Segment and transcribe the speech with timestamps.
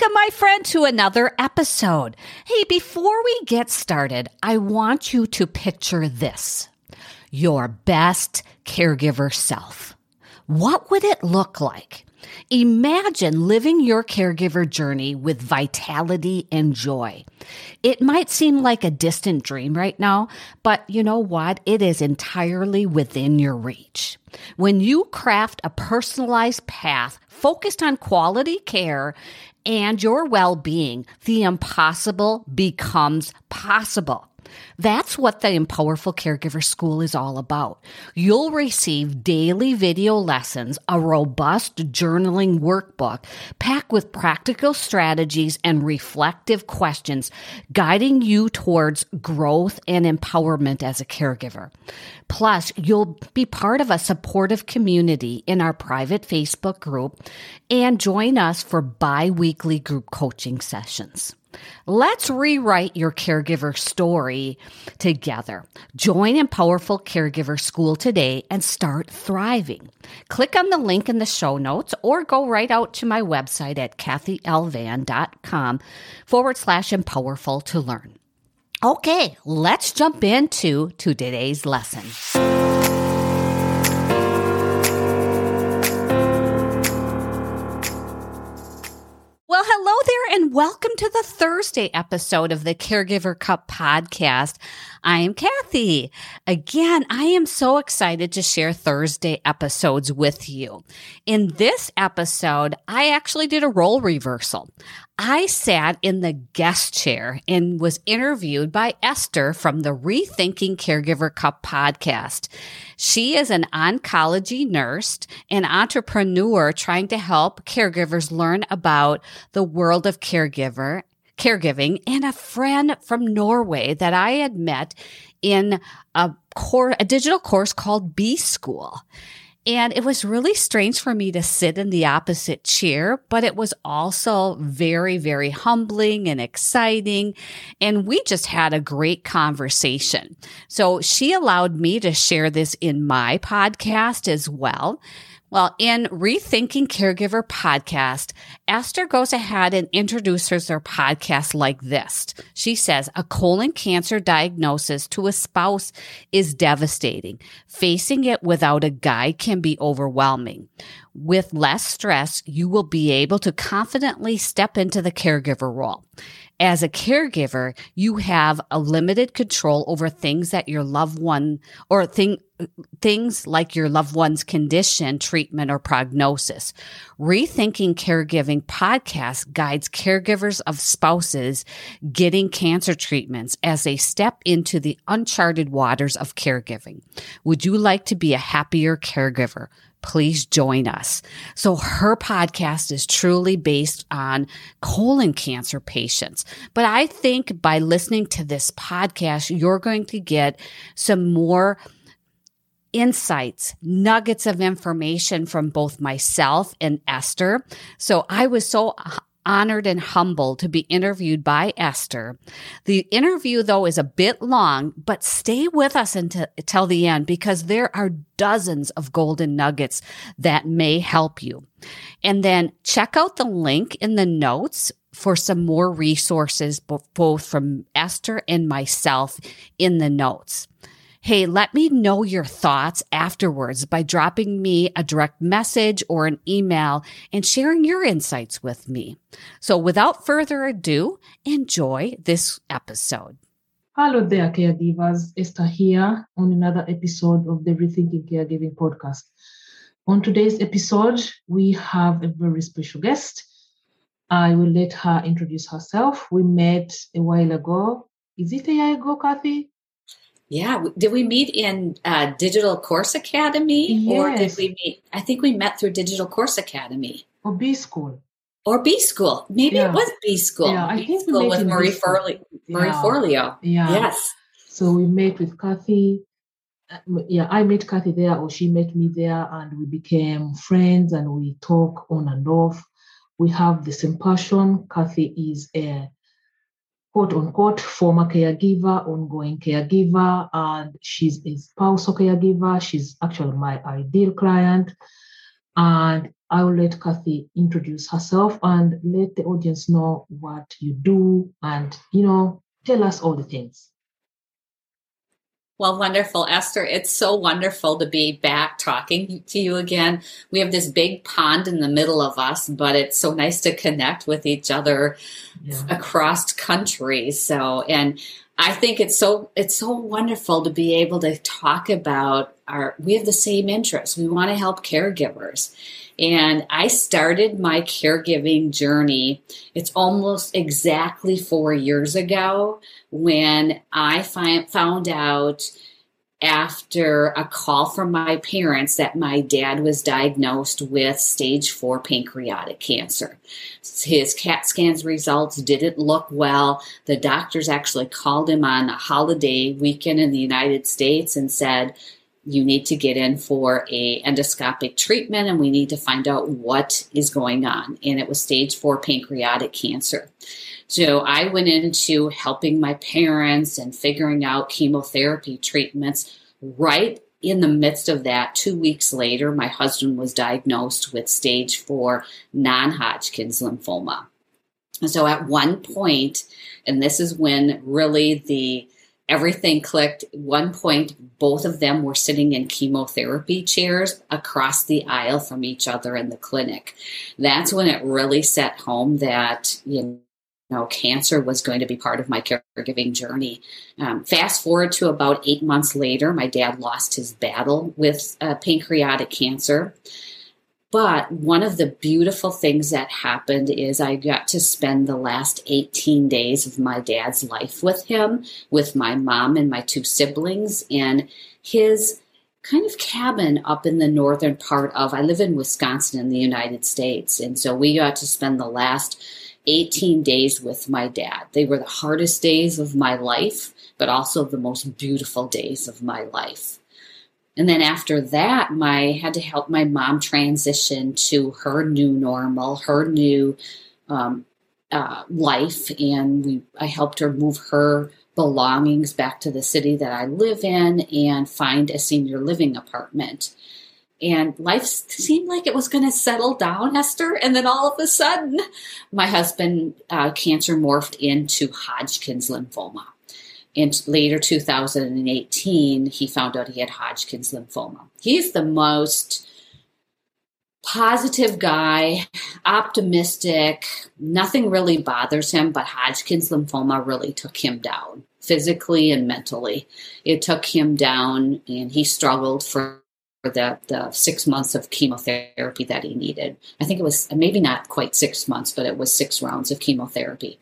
[0.00, 2.16] Welcome, my friend, to another episode.
[2.46, 6.68] Hey, before we get started, I want you to picture this
[7.32, 9.96] your best caregiver self.
[10.46, 12.06] What would it look like?
[12.50, 17.24] Imagine living your caregiver journey with vitality and joy.
[17.82, 20.28] It might seem like a distant dream right now,
[20.62, 21.60] but you know what?
[21.66, 24.16] It is entirely within your reach.
[24.56, 29.14] When you craft a personalized path focused on quality care
[29.68, 34.26] and your well being, the impossible becomes possible.
[34.78, 37.82] That's what the Empowerful Caregiver School is all about.
[38.14, 43.24] You'll receive daily video lessons, a robust journaling workbook
[43.58, 47.30] packed with practical strategies and reflective questions,
[47.72, 51.70] guiding you towards growth and empowerment as a caregiver.
[52.28, 57.20] Plus, you'll be part of a supportive community in our private Facebook group
[57.70, 61.34] and join us for bi weekly group coaching sessions.
[61.86, 64.58] Let's rewrite your caregiver story
[64.98, 65.64] together.
[65.96, 69.90] Join Empowerful Caregiver School today and start thriving.
[70.28, 73.78] Click on the link in the show notes or go right out to my website
[73.78, 75.80] at kathylynn.com
[76.26, 78.14] forward slash empowerful to learn.
[78.82, 82.97] Okay, let's jump into to today's lesson.
[89.50, 94.58] Well, hello there and welcome to the Thursday episode of the Caregiver Cup podcast.
[95.02, 96.12] I am Kathy.
[96.46, 100.84] Again, I am so excited to share Thursday episodes with you.
[101.24, 104.68] In this episode, I actually did a role reversal.
[105.20, 111.34] I sat in the guest chair and was interviewed by Esther from the Rethinking Caregiver
[111.34, 112.46] Cup podcast.
[112.96, 115.18] She is an oncology nurse
[115.50, 121.02] and entrepreneur trying to help caregivers learn about the world of caregiver
[121.36, 124.94] caregiving and a friend from Norway that I had met
[125.40, 125.80] in
[126.14, 129.00] a core, a digital course called B School.
[129.68, 133.54] And it was really strange for me to sit in the opposite chair, but it
[133.54, 137.34] was also very, very humbling and exciting.
[137.78, 140.36] And we just had a great conversation.
[140.68, 145.02] So she allowed me to share this in my podcast as well.
[145.50, 148.32] Well, in Rethinking Caregiver podcast,
[148.66, 152.26] Esther goes ahead and introduces her podcast like this.
[152.52, 155.90] She says, a colon cancer diagnosis to a spouse
[156.32, 157.40] is devastating.
[157.66, 160.68] Facing it without a guide can be overwhelming.
[161.14, 166.04] With less stress, you will be able to confidently step into the caregiver role
[166.60, 172.04] as a caregiver, you have a limited control over things that your loved one or
[172.04, 172.38] thing,
[173.00, 176.72] things like your loved one's condition, treatment, or prognosis.
[177.18, 181.64] Rethinking Caregiving podcast guides caregivers of spouses
[182.10, 187.02] getting cancer treatments as they step into the uncharted waters of caregiving.
[187.44, 189.68] Would you like to be a happier caregiver?
[190.02, 191.22] Please join us.
[191.54, 194.46] So her podcast is truly based on
[194.80, 196.44] colon cancer patients.
[196.74, 200.60] But I think by listening to this podcast, you're going to get
[200.94, 201.78] some more
[202.92, 207.64] insights, nuggets of information from both myself and Esther.
[207.98, 208.94] So I was so
[209.48, 212.38] honored and humbled to be interviewed by Esther.
[212.84, 217.26] The interview, though, is a bit long, but stay with us until, until the end
[217.26, 220.02] because there are dozens of golden nuggets
[220.38, 221.66] that may help you.
[222.22, 227.86] And then check out the link in the notes for some more resources, both from
[227.94, 229.40] Esther and myself
[229.78, 230.68] in the notes.
[231.28, 236.40] Hey, let me know your thoughts afterwards by dropping me a direct message or an
[236.48, 239.18] email and sharing your insights with me.
[239.60, 243.36] So without further ado, enjoy this episode.
[243.94, 245.34] Hello there, caregivers.
[245.36, 249.24] Esther here on another episode of the Rethinking Caregiving podcast.
[250.06, 253.44] On today's episode, we have a very special guest.
[254.30, 256.26] I will let her introduce herself.
[256.32, 258.08] We met a while ago.
[258.38, 259.68] Is it a year ago, Kathy?
[260.48, 260.84] Yeah.
[260.96, 263.92] Did we meet in uh, Digital Course Academy?
[263.92, 264.18] Yes.
[264.18, 265.02] Or did we meet?
[265.12, 267.26] I think we met through Digital Course Academy.
[267.44, 268.22] Or B School.
[268.64, 269.46] Or B School.
[269.50, 269.88] Maybe Yeah.
[269.90, 270.72] it was B School.
[270.72, 271.90] Yeah, I B think we School met with Marie.
[271.90, 273.02] Forli- Marie Yeah.
[273.02, 273.56] Forleo.
[273.62, 273.90] Yeah.
[273.90, 274.34] Yes.
[274.68, 276.22] So we met with Kathy.
[276.90, 276.98] Uh,
[277.28, 281.30] Yeah, I met Kathy there, or she met me there, and we became friends and
[281.30, 282.82] we talk on and off.
[283.38, 284.86] We have the same passion.
[284.90, 286.08] Kathy is a
[287.18, 292.80] quote unquote former caregiver, ongoing caregiver, and she's a spousal caregiver.
[292.80, 294.94] She's actually my ideal client.
[295.76, 301.98] And I'll let Kathy introduce herself and let the audience know what you do and,
[302.12, 303.90] you know, tell us all the things.
[305.78, 306.84] Well, wonderful, Esther.
[306.84, 310.22] It's so wonderful to be back talking to you again.
[310.50, 313.76] We have this big pond in the middle of us, but it's so nice to
[313.76, 315.16] connect with each other
[315.62, 315.80] yeah.
[315.88, 317.40] across countries.
[317.40, 318.18] So, and
[318.58, 323.14] I think it's so it's so wonderful to be able to talk about our we
[323.14, 324.16] have the same interests.
[324.16, 325.76] We want to help caregivers.
[326.18, 329.42] And I started my caregiving journey.
[329.74, 332.80] It's almost exactly 4 years ago
[333.10, 335.70] when I found out
[336.40, 342.78] after a call from my parents that my dad was diagnosed with stage four pancreatic
[342.78, 343.38] cancer.
[344.04, 346.80] His CAT scans results didn't look well.
[347.06, 351.96] The doctors actually called him on a holiday weekend in the United States and said,
[352.48, 356.48] you need to get in for a endoscopic treatment and we need to find out
[356.48, 360.30] what is going on and it was stage 4 pancreatic cancer
[360.88, 366.38] so I went into helping my parents and figuring out chemotherapy treatments.
[366.62, 371.78] Right in the midst of that, two weeks later, my husband was diagnosed with stage
[371.78, 372.24] four
[372.54, 374.26] non Hodgkin's lymphoma.
[375.06, 376.44] So at one point,
[376.86, 378.88] and this is when really the
[379.28, 380.24] everything clicked.
[380.32, 385.86] One point, both of them were sitting in chemotherapy chairs across the aisle from each
[385.86, 386.94] other in the clinic.
[387.38, 390.20] That's when it really set home that, you
[390.70, 393.62] know, cancer was going to be part of my caregiving journey.
[393.98, 398.54] Um, fast forward to about eight months later, my dad lost his battle with uh,
[398.56, 399.94] pancreatic cancer.
[400.90, 405.62] But one of the beautiful things that happened is I got to spend the last
[405.66, 410.84] 18 days of my dad's life with him, with my mom and my two siblings,
[410.88, 411.28] in
[411.62, 412.22] his
[412.62, 416.38] kind of cabin up in the northern part of, I live in Wisconsin in the
[416.38, 417.38] United States.
[417.38, 419.22] And so we got to spend the last
[419.66, 421.44] 18 days with my dad.
[421.52, 426.02] They were the hardest days of my life, but also the most beautiful days of
[426.02, 426.78] my life.
[427.58, 432.76] And then after that, my had to help my mom transition to her new normal,
[432.76, 433.56] her new
[434.08, 434.46] um,
[434.90, 440.12] uh, life, and we I helped her move her belongings back to the city that
[440.12, 443.54] I live in and find a senior living apartment
[444.20, 447.38] and life seemed like it was going to settle down, Esther.
[447.40, 448.58] And then all of a sudden,
[449.12, 453.04] my husband uh, cancer morphed into Hodgkin's lymphoma.
[453.74, 458.08] In later 2018, he found out he had Hodgkin's lymphoma.
[458.20, 459.48] He's the most
[460.84, 462.26] positive guy,
[462.64, 463.86] optimistic.
[464.18, 469.86] Nothing really bothers him, but Hodgkin's lymphoma really took him down physically and mentally.
[470.24, 473.02] It took him down, and he struggled for
[473.44, 476.56] the, the six months of chemotherapy that he needed.
[476.80, 479.80] I think it was maybe not quite six months, but it was six rounds of
[479.80, 480.58] chemotherapy.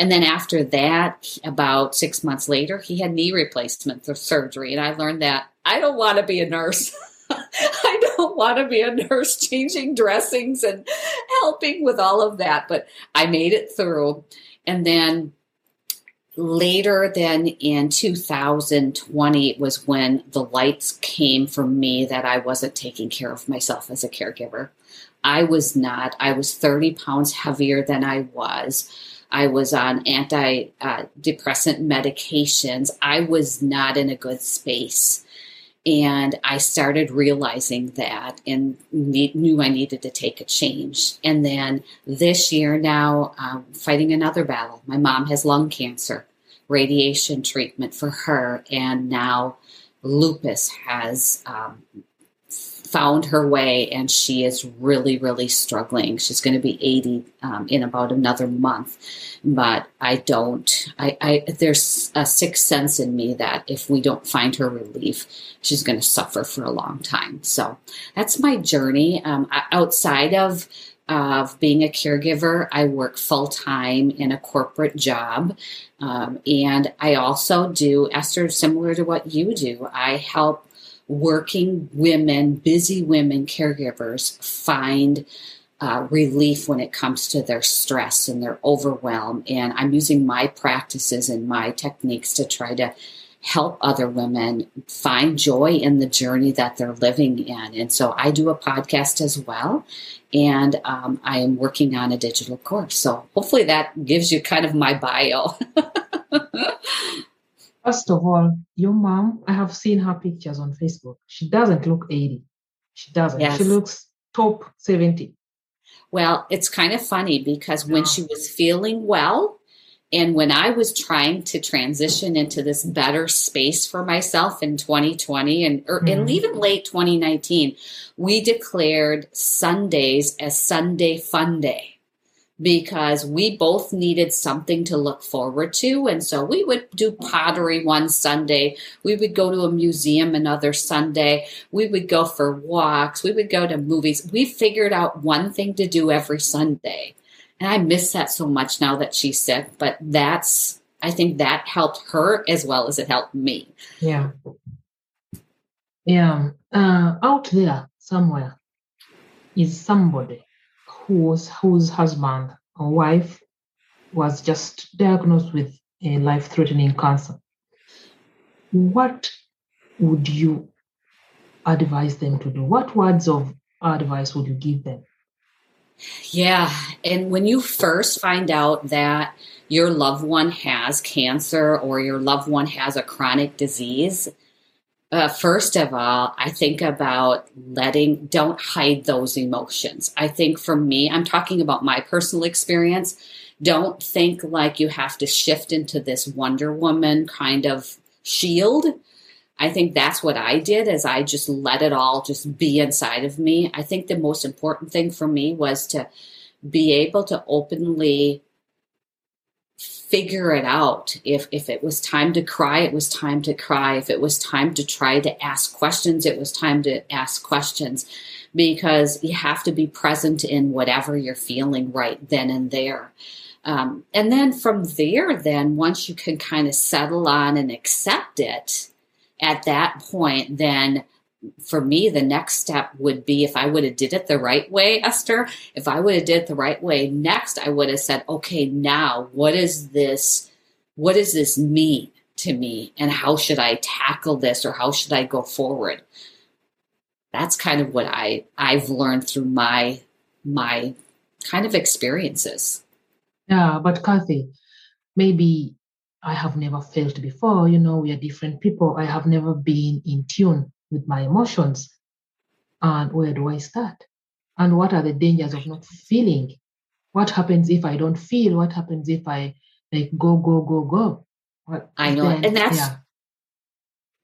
[0.00, 4.72] And then after that, about six months later, he had knee replacement surgery.
[4.72, 6.96] And I learned that I don't want to be a nurse.
[7.30, 10.88] I don't want to be a nurse changing dressings and
[11.42, 12.66] helping with all of that.
[12.66, 14.24] But I made it through.
[14.66, 15.34] And then
[16.34, 23.10] later than in 2020 was when the lights came for me that I wasn't taking
[23.10, 24.70] care of myself as a caregiver.
[25.22, 26.16] I was not.
[26.18, 28.90] I was 30 pounds heavier than I was.
[29.32, 32.90] I was on antidepressant uh, medications.
[33.00, 35.24] I was not in a good space.
[35.86, 41.14] And I started realizing that and knew I needed to take a change.
[41.24, 44.82] And then this year now, um, fighting another battle.
[44.86, 46.26] My mom has lung cancer,
[46.68, 49.56] radiation treatment for her, and now
[50.02, 51.82] lupus has um,
[52.90, 56.18] found her way and she is really, really struggling.
[56.18, 58.98] She's going to be 80 um, in about another month.
[59.44, 64.26] But I don't, I, I, there's a sixth sense in me that if we don't
[64.26, 65.26] find her relief,
[65.62, 67.42] she's going to suffer for a long time.
[67.44, 67.78] So
[68.16, 69.24] that's my journey.
[69.24, 70.68] Um, outside of,
[71.08, 75.56] of being a caregiver, I work full time in a corporate job.
[76.00, 80.66] Um, and I also do, Esther, similar to what you do, I help
[81.10, 85.26] working women, busy women caregivers find
[85.80, 89.42] uh, relief when it comes to their stress and their overwhelm.
[89.48, 92.94] And I'm using my practices and my techniques to try to
[93.42, 97.74] help other women find joy in the journey that they're living in.
[97.74, 99.84] And so I do a podcast as well.
[100.32, 102.96] And um, I am working on a digital course.
[102.96, 105.56] So hopefully that gives you kind of my bio.
[107.84, 111.16] First of all, your mom, I have seen her pictures on Facebook.
[111.26, 112.42] She doesn't look 80.
[112.94, 113.40] She doesn't.
[113.40, 113.58] Yes.
[113.58, 115.34] She looks top 70?
[116.12, 119.60] Well, it's kind of funny because when she was feeling well,
[120.12, 125.64] and when I was trying to transition into this better space for myself in 2020
[125.64, 126.08] and, or, mm-hmm.
[126.08, 127.76] and even late 2019,
[128.16, 131.99] we declared Sundays as Sunday Fun Day
[132.60, 136.06] because we both needed something to look forward to.
[136.08, 138.76] And so we would do pottery one Sunday.
[139.02, 141.46] We would go to a museum another Sunday.
[141.70, 143.22] We would go for walks.
[143.22, 144.28] We would go to movies.
[144.30, 147.14] We figured out one thing to do every Sunday.
[147.58, 151.66] And I miss that so much now that she's sick, but that's, I think that
[151.66, 153.68] helped her as well as it helped me.
[154.00, 154.30] Yeah.
[156.04, 156.50] Yeah.
[156.72, 158.58] Uh, out there somewhere
[159.56, 160.44] is somebody
[161.10, 163.40] whose whose husband or wife
[164.12, 167.34] was just diagnosed with a life-threatening cancer.
[168.70, 169.28] What
[169.98, 170.68] would you
[171.66, 172.62] advise them to do?
[172.62, 173.52] What words of
[173.82, 175.02] advice would you give them?
[176.30, 176.72] Yeah.
[177.04, 179.36] And when you first find out that
[179.68, 184.28] your loved one has cancer or your loved one has a chronic disease,
[185.12, 190.12] uh, first of all, I think about letting, don't hide those emotions.
[190.16, 193.16] I think for me, I'm talking about my personal experience.
[193.60, 198.86] Don't think like you have to shift into this Wonder Woman kind of shield.
[199.58, 203.24] I think that's what I did as I just let it all just be inside
[203.24, 203.70] of me.
[203.74, 206.08] I think the most important thing for me was to
[206.68, 208.42] be able to openly
[210.10, 211.16] figure it out.
[211.24, 213.96] If if it was time to cry, it was time to cry.
[213.96, 218.06] If it was time to try to ask questions, it was time to ask questions
[218.54, 223.12] because you have to be present in whatever you're feeling right then and there.
[223.64, 228.40] Um, and then from there, then once you can kind of settle on and accept
[228.40, 228.90] it,
[229.40, 231.04] at that point, then
[231.64, 234.70] for me, the next step would be if I would have did it the right
[234.70, 238.00] way, Esther, if I would have did it the right way, next I would have
[238.00, 240.50] said, okay, now what is this,
[240.96, 242.92] what does this mean to me?
[242.98, 246.02] And how should I tackle this or how should I go forward?
[247.32, 250.00] That's kind of what I, I've learned through my,
[250.44, 250.94] my
[251.44, 252.84] kind of experiences.
[253.48, 254.50] Yeah, but Kathy,
[255.16, 255.74] maybe
[256.22, 257.68] I have never felt before.
[257.68, 258.96] You know, we are different people.
[258.98, 261.94] I have never been in tune with my emotions.
[262.82, 264.04] And where do I start?
[264.58, 266.56] And what are the dangers of not feeling?
[267.12, 268.56] What happens if I don't feel?
[268.56, 269.54] What happens if I
[269.92, 271.26] like go, go, go, go?
[271.64, 272.96] What, I know then, And that's, yeah.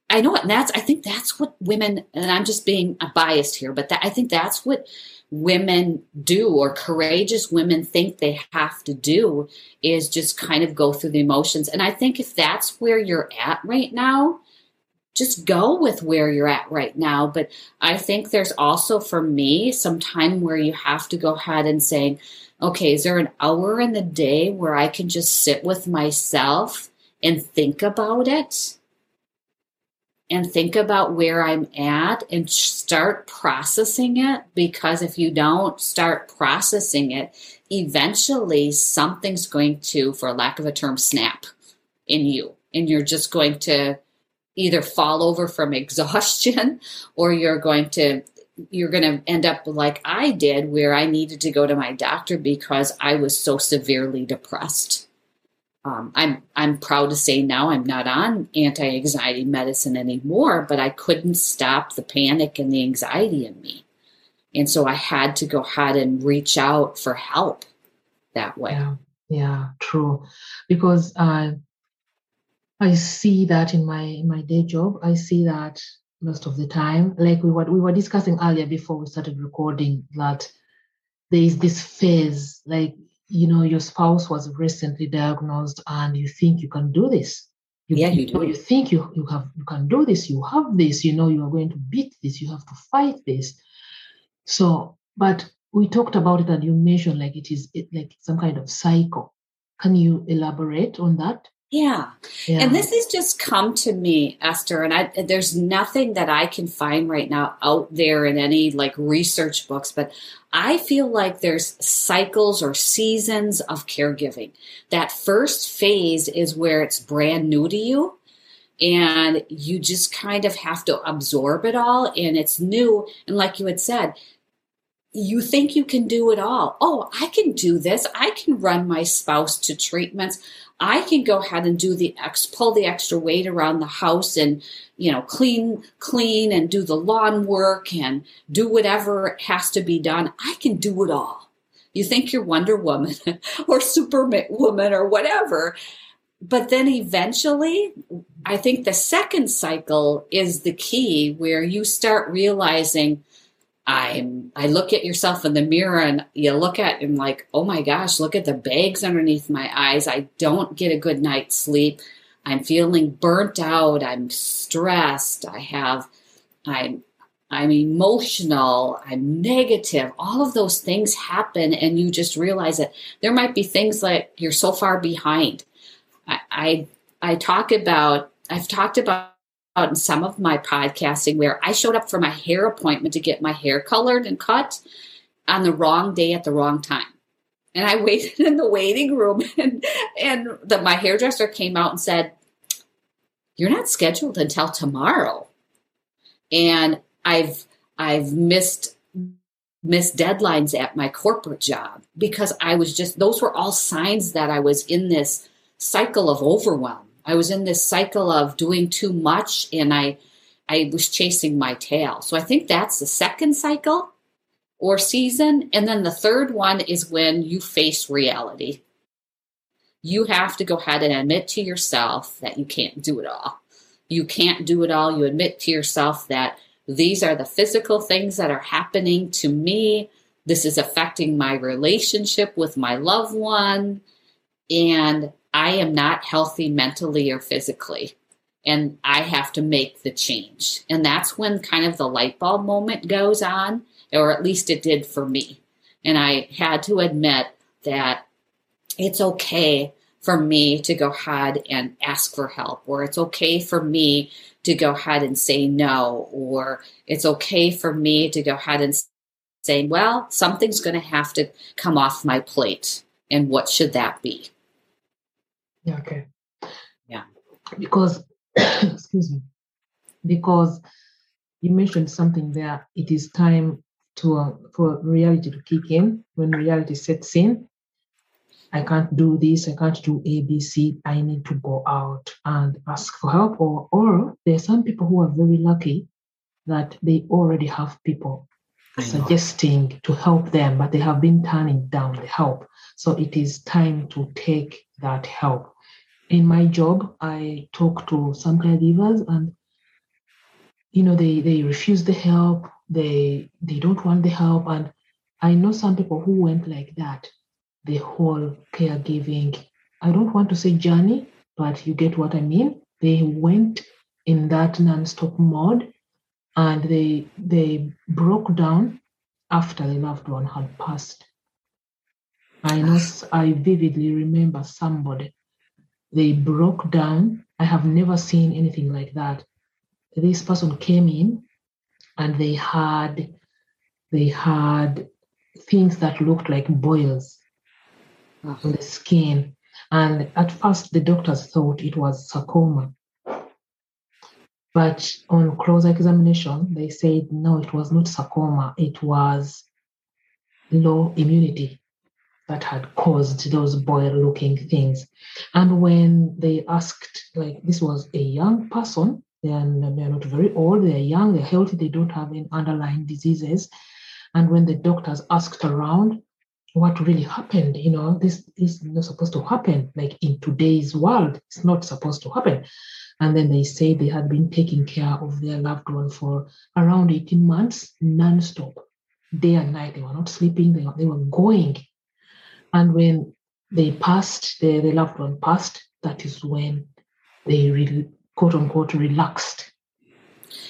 [0.08, 0.36] I know.
[0.36, 4.00] And that's, I think that's what women, and I'm just being biased here, but that,
[4.02, 4.86] I think that's what
[5.30, 9.48] women do or courageous women think they have to do
[9.82, 11.68] is just kind of go through the emotions.
[11.68, 14.40] And I think if that's where you're at right now,
[15.16, 17.26] just go with where you're at right now.
[17.26, 21.66] But I think there's also for me some time where you have to go ahead
[21.66, 22.20] and saying,
[22.60, 26.90] okay, is there an hour in the day where I can just sit with myself
[27.22, 28.76] and think about it?
[30.28, 34.42] And think about where I'm at and start processing it.
[34.54, 37.32] Because if you don't start processing it,
[37.70, 41.46] eventually something's going to, for lack of a term, snap
[42.08, 42.54] in you.
[42.74, 43.98] And you're just going to
[44.56, 46.80] either fall over from exhaustion
[47.14, 48.22] or you're going to
[48.70, 51.92] you're going to end up like I did where I needed to go to my
[51.92, 55.06] doctor because I was so severely depressed.
[55.84, 60.90] Um, I'm I'm proud to say now I'm not on anti-anxiety medicine anymore, but I
[60.90, 63.84] couldn't stop the panic and the anxiety in me,
[64.52, 67.64] and so I had to go ahead and reach out for help
[68.34, 68.72] that way.
[68.72, 68.96] Yeah,
[69.28, 70.24] yeah true,
[70.68, 71.52] because uh,
[72.80, 74.98] I see that in my in my day job.
[75.02, 75.80] I see that
[76.20, 77.14] most of the time.
[77.18, 80.50] Like we were we were discussing earlier before we started recording that
[81.30, 82.94] there is this phase, like
[83.28, 87.48] you know, your spouse was recently diagnosed and you think you can do this.
[87.88, 88.42] You, yeah, you, do.
[88.46, 90.28] You think you you have you can do this.
[90.28, 91.04] You have this.
[91.04, 92.40] You know, you are going to beat this.
[92.40, 93.58] You have to fight this.
[94.46, 98.38] So, but we talked about it and you mentioned like it is it, like some
[98.38, 99.34] kind of cycle.
[99.80, 101.46] Can you elaborate on that?
[101.70, 102.10] Yeah.
[102.46, 102.60] yeah.
[102.60, 106.68] And this has just come to me, Esther, and I, there's nothing that I can
[106.68, 110.12] find right now out there in any like research books, but
[110.52, 114.52] I feel like there's cycles or seasons of caregiving.
[114.90, 118.18] That first phase is where it's brand new to you
[118.80, 123.08] and you just kind of have to absorb it all and it's new.
[123.26, 124.14] And like you had said,
[125.12, 126.76] you think you can do it all.
[126.80, 128.06] Oh, I can do this.
[128.14, 130.38] I can run my spouse to treatments.
[130.78, 134.36] I can go ahead and do the ex, pull the extra weight around the house
[134.36, 134.62] and,
[134.96, 139.98] you know, clean, clean and do the lawn work and do whatever has to be
[139.98, 140.32] done.
[140.38, 141.50] I can do it all.
[141.94, 143.14] You think you're Wonder Woman
[143.68, 145.74] or Superwoman or whatever.
[146.42, 147.94] But then eventually,
[148.44, 153.24] I think the second cycle is the key where you start realizing
[153.86, 157.64] I'm I look at yourself in the mirror and you look at and like, oh
[157.64, 160.08] my gosh, look at the bags underneath my eyes.
[160.08, 162.00] I don't get a good night's sleep.
[162.44, 164.02] I'm feeling burnt out.
[164.02, 165.46] I'm stressed.
[165.46, 166.08] I have
[166.66, 167.04] I'm
[167.48, 170.10] I'm emotional, I'm negative.
[170.18, 174.32] All of those things happen and you just realize that there might be things like
[174.36, 175.64] you're so far behind.
[176.26, 176.86] I I,
[177.22, 179.35] I talk about I've talked about
[179.84, 183.42] in some of my podcasting where I showed up for my hair appointment to get
[183.42, 184.80] my hair colored and cut
[185.46, 187.06] on the wrong day at the wrong time.
[187.74, 189.84] And I waited in the waiting room and
[190.20, 192.32] and the, my hairdresser came out and said,
[193.56, 195.46] "You're not scheduled until tomorrow."
[196.50, 197.64] And I've
[197.98, 198.96] I've missed
[199.82, 204.50] missed deadlines at my corporate job because I was just those were all signs that
[204.50, 209.12] I was in this cycle of overwhelm I was in this cycle of doing too
[209.12, 210.18] much and I
[210.68, 212.22] I was chasing my tail.
[212.22, 214.12] So I think that's the second cycle
[214.78, 215.70] or season.
[215.72, 218.82] And then the third one is when you face reality.
[220.02, 223.60] You have to go ahead and admit to yourself that you can't do it all.
[224.08, 225.16] You can't do it all.
[225.16, 230.10] You admit to yourself that these are the physical things that are happening to me.
[230.44, 234.00] This is affecting my relationship with my loved one.
[234.70, 238.14] And I am not healthy mentally or physically.
[238.66, 240.82] And I have to make the change.
[240.90, 243.82] And that's when kind of the light bulb moment goes on,
[244.12, 245.62] or at least it did for me.
[246.04, 247.46] And I had to admit
[247.84, 248.26] that
[248.98, 253.82] it's okay for me to go ahead and ask for help, or it's okay for
[253.82, 254.30] me
[254.64, 259.02] to go ahead and say no, or it's okay for me to go ahead and
[259.62, 263.04] say, well, something's going to have to come off my plate.
[263.30, 264.50] And what should that be?
[265.86, 266.26] Yeah, okay.
[267.06, 267.22] Yeah.
[267.78, 268.22] Because,
[268.56, 269.40] excuse me,
[270.26, 270.80] because
[271.60, 272.88] you mentioned something there.
[272.96, 273.82] It is time
[274.16, 276.24] to uh, for reality to kick in.
[276.34, 277.68] When reality sets in,
[278.72, 279.68] I can't do this.
[279.68, 280.98] I can't do A, B, C.
[281.04, 283.60] I need to go out and ask for help.
[283.60, 286.08] Or, or there are some people who are very lucky
[286.66, 288.48] that they already have people
[288.98, 292.66] suggesting to help them, but they have been turning down the help.
[292.96, 295.75] So it is time to take that help
[296.28, 299.54] in my job, I talk to some caregivers and
[300.92, 304.66] you know they they refuse the help, they they don't want the help.
[304.66, 304.92] And
[305.40, 307.28] I know some people who went like that,
[307.84, 309.56] the whole caregiving,
[310.02, 312.82] I don't want to say journey, but you get what I mean.
[313.00, 313.82] They went
[314.24, 315.92] in that non-stop mode
[316.56, 319.00] and they they broke down
[319.50, 321.24] after the loved one had passed.
[322.64, 322.98] I know
[323.32, 325.35] I vividly remember somebody
[326.12, 327.44] they broke down.
[327.58, 329.44] I have never seen anything like that.
[330.14, 331.44] This person came in
[332.16, 333.34] and they had
[334.12, 335.08] they had
[335.68, 337.38] things that looked like boils
[338.44, 338.58] ah.
[338.62, 339.56] on the skin.
[339.90, 342.92] And at first the doctors thought it was sarcoma.
[344.72, 349.64] But on closer examination, they said no, it was not sarcoma, it was
[350.70, 351.80] low immunity
[352.48, 355.06] that had caused those boil looking things.
[355.54, 360.24] And when they asked, like this was a young person, they are, they are not
[360.24, 363.68] very old, they are young, they're healthy, they don't have any underlying diseases.
[364.34, 366.22] And when the doctors asked around
[366.74, 369.90] what really happened, you know, this, this is not supposed to happen.
[369.96, 372.64] Like in today's world, it's not supposed to happen.
[373.18, 377.10] And then they say they had been taking care of their loved one for around
[377.10, 378.74] 18 months, non-stop,
[379.38, 379.94] day and night.
[379.94, 381.78] They were not sleeping, they were, they were going
[382.76, 383.34] and when
[383.70, 386.86] they passed, the, the loved one passed, that is when
[387.46, 389.72] they really, quote unquote, relaxed.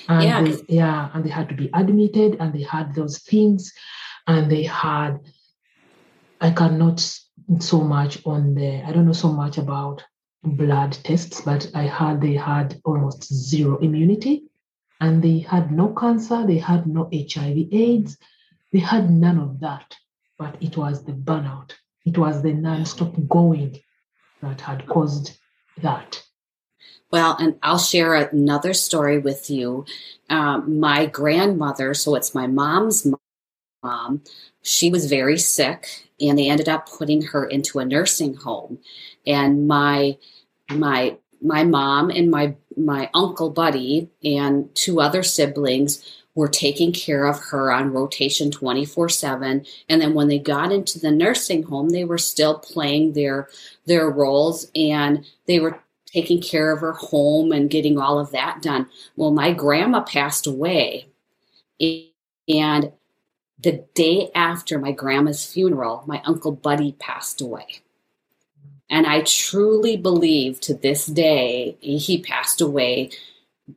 [0.08, 0.42] And yeah.
[0.42, 3.72] They, yeah, and they had to be admitted and they had those things
[4.28, 5.18] and they had,
[6.40, 7.00] I cannot
[7.58, 10.04] so much on the, I don't know so much about
[10.44, 14.44] blood tests, but I heard they had almost zero immunity
[15.00, 18.16] and they had no cancer, they had no HIV AIDS,
[18.72, 19.96] they had none of that,
[20.38, 21.72] but it was the burnout
[22.06, 23.80] it was the non-stop going
[24.40, 25.36] that had caused
[25.82, 26.22] that.
[27.10, 29.84] Well, and I'll share another story with you.
[30.30, 33.06] Um, my grandmother, so it's my mom's
[33.82, 34.22] mom,
[34.62, 38.78] she was very sick and they ended up putting her into a nursing home.
[39.26, 40.16] And my
[40.70, 47.26] my my mom and my my uncle Buddy and two other siblings were taking care
[47.26, 51.88] of her on rotation 24 7 and then when they got into the nursing home
[51.88, 53.48] they were still playing their
[53.86, 58.62] their roles and they were taking care of her home and getting all of that
[58.62, 58.88] done.
[59.16, 61.08] Well my grandma passed away.
[61.80, 62.92] And
[63.58, 67.66] the day after my grandma's funeral my uncle buddy passed away.
[68.88, 73.10] And i truly believe to this day he passed away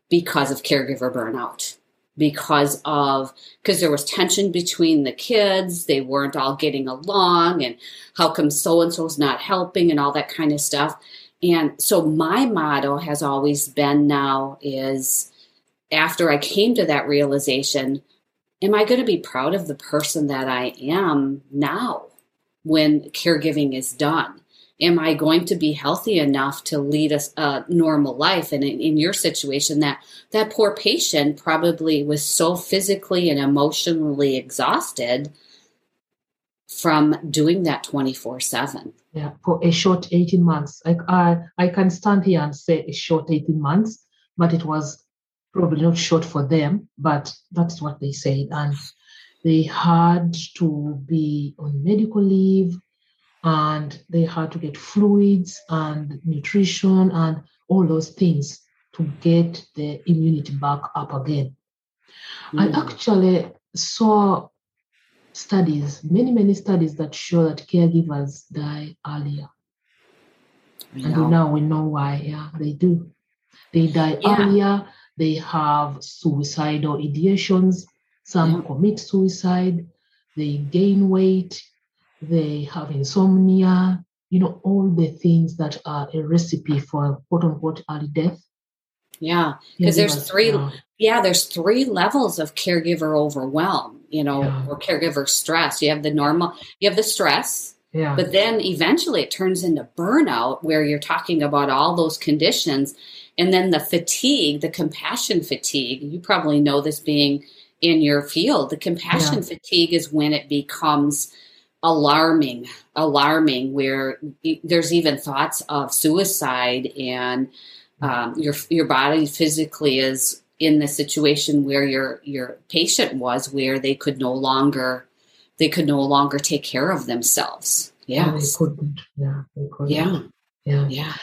[0.09, 1.78] because of caregiver burnout
[2.19, 5.87] because of because there was tension between the kids.
[5.87, 7.75] They weren't all getting along and
[8.15, 10.95] how come so and so's not helping and all that kind of stuff.
[11.41, 15.31] And so my motto has always been now is
[15.91, 18.01] after i came to that realization
[18.61, 22.05] am i going to be proud of the person that i am now
[22.63, 24.41] when caregiving is done
[24.81, 28.51] am I going to be healthy enough to lead a, a normal life?
[28.51, 34.37] And in, in, your situation, that that poor patient probably was so physically and emotionally
[34.37, 35.31] exhausted
[36.69, 40.81] from doing that 24 7 yeah for a short 18 months.
[40.85, 44.05] Like i i can stand here and say a short 18 months
[44.37, 45.03] but it was
[45.51, 48.47] probably not short for them but that's what they said.
[48.51, 48.75] And
[49.43, 52.77] they had to be on medical leave
[53.43, 58.61] and they had to get fluids and nutrition and all those things
[58.93, 61.55] to get the immunity back up again.
[62.51, 62.75] Mm.
[62.75, 64.49] I actually saw
[65.33, 69.47] studies, many, many studies that show that caregivers die earlier.
[70.93, 72.21] And now we know why.
[72.25, 73.11] Yeah, they do.
[73.73, 74.35] They die yeah.
[74.37, 74.87] earlier.
[75.17, 77.85] They have suicidal ideations.
[78.23, 78.61] Some yeah.
[78.61, 79.87] commit suicide.
[80.35, 81.61] They gain weight
[82.21, 87.83] they have insomnia, you know, all the things that are a recipe for quote unquote
[87.89, 88.41] early death.
[89.19, 90.51] Yeah, because there's three.
[90.51, 90.69] Yeah.
[90.97, 94.01] yeah, there's three levels of caregiver overwhelm.
[94.09, 94.65] You know, yeah.
[94.67, 95.81] or caregiver stress.
[95.81, 96.53] You have the normal.
[96.79, 97.75] You have the stress.
[97.91, 98.15] Yeah.
[98.15, 102.93] But then eventually it turns into burnout, where you're talking about all those conditions,
[103.37, 106.03] and then the fatigue, the compassion fatigue.
[106.03, 107.43] You probably know this being
[107.81, 108.69] in your field.
[108.69, 111.33] The compassion fatigue is when it becomes
[111.83, 114.19] alarming, alarming, where
[114.63, 117.49] there's even thoughts of suicide, and
[118.01, 123.79] um, your your body physically is in the situation where your your patient was, where
[123.79, 125.05] they could no longer
[125.57, 127.91] they could no longer take care of themselves.
[128.07, 129.01] Yeah, they couldn't.
[129.15, 129.91] Yeah, they couldn't.
[129.91, 130.19] Yeah,
[130.65, 131.13] yeah, yeah.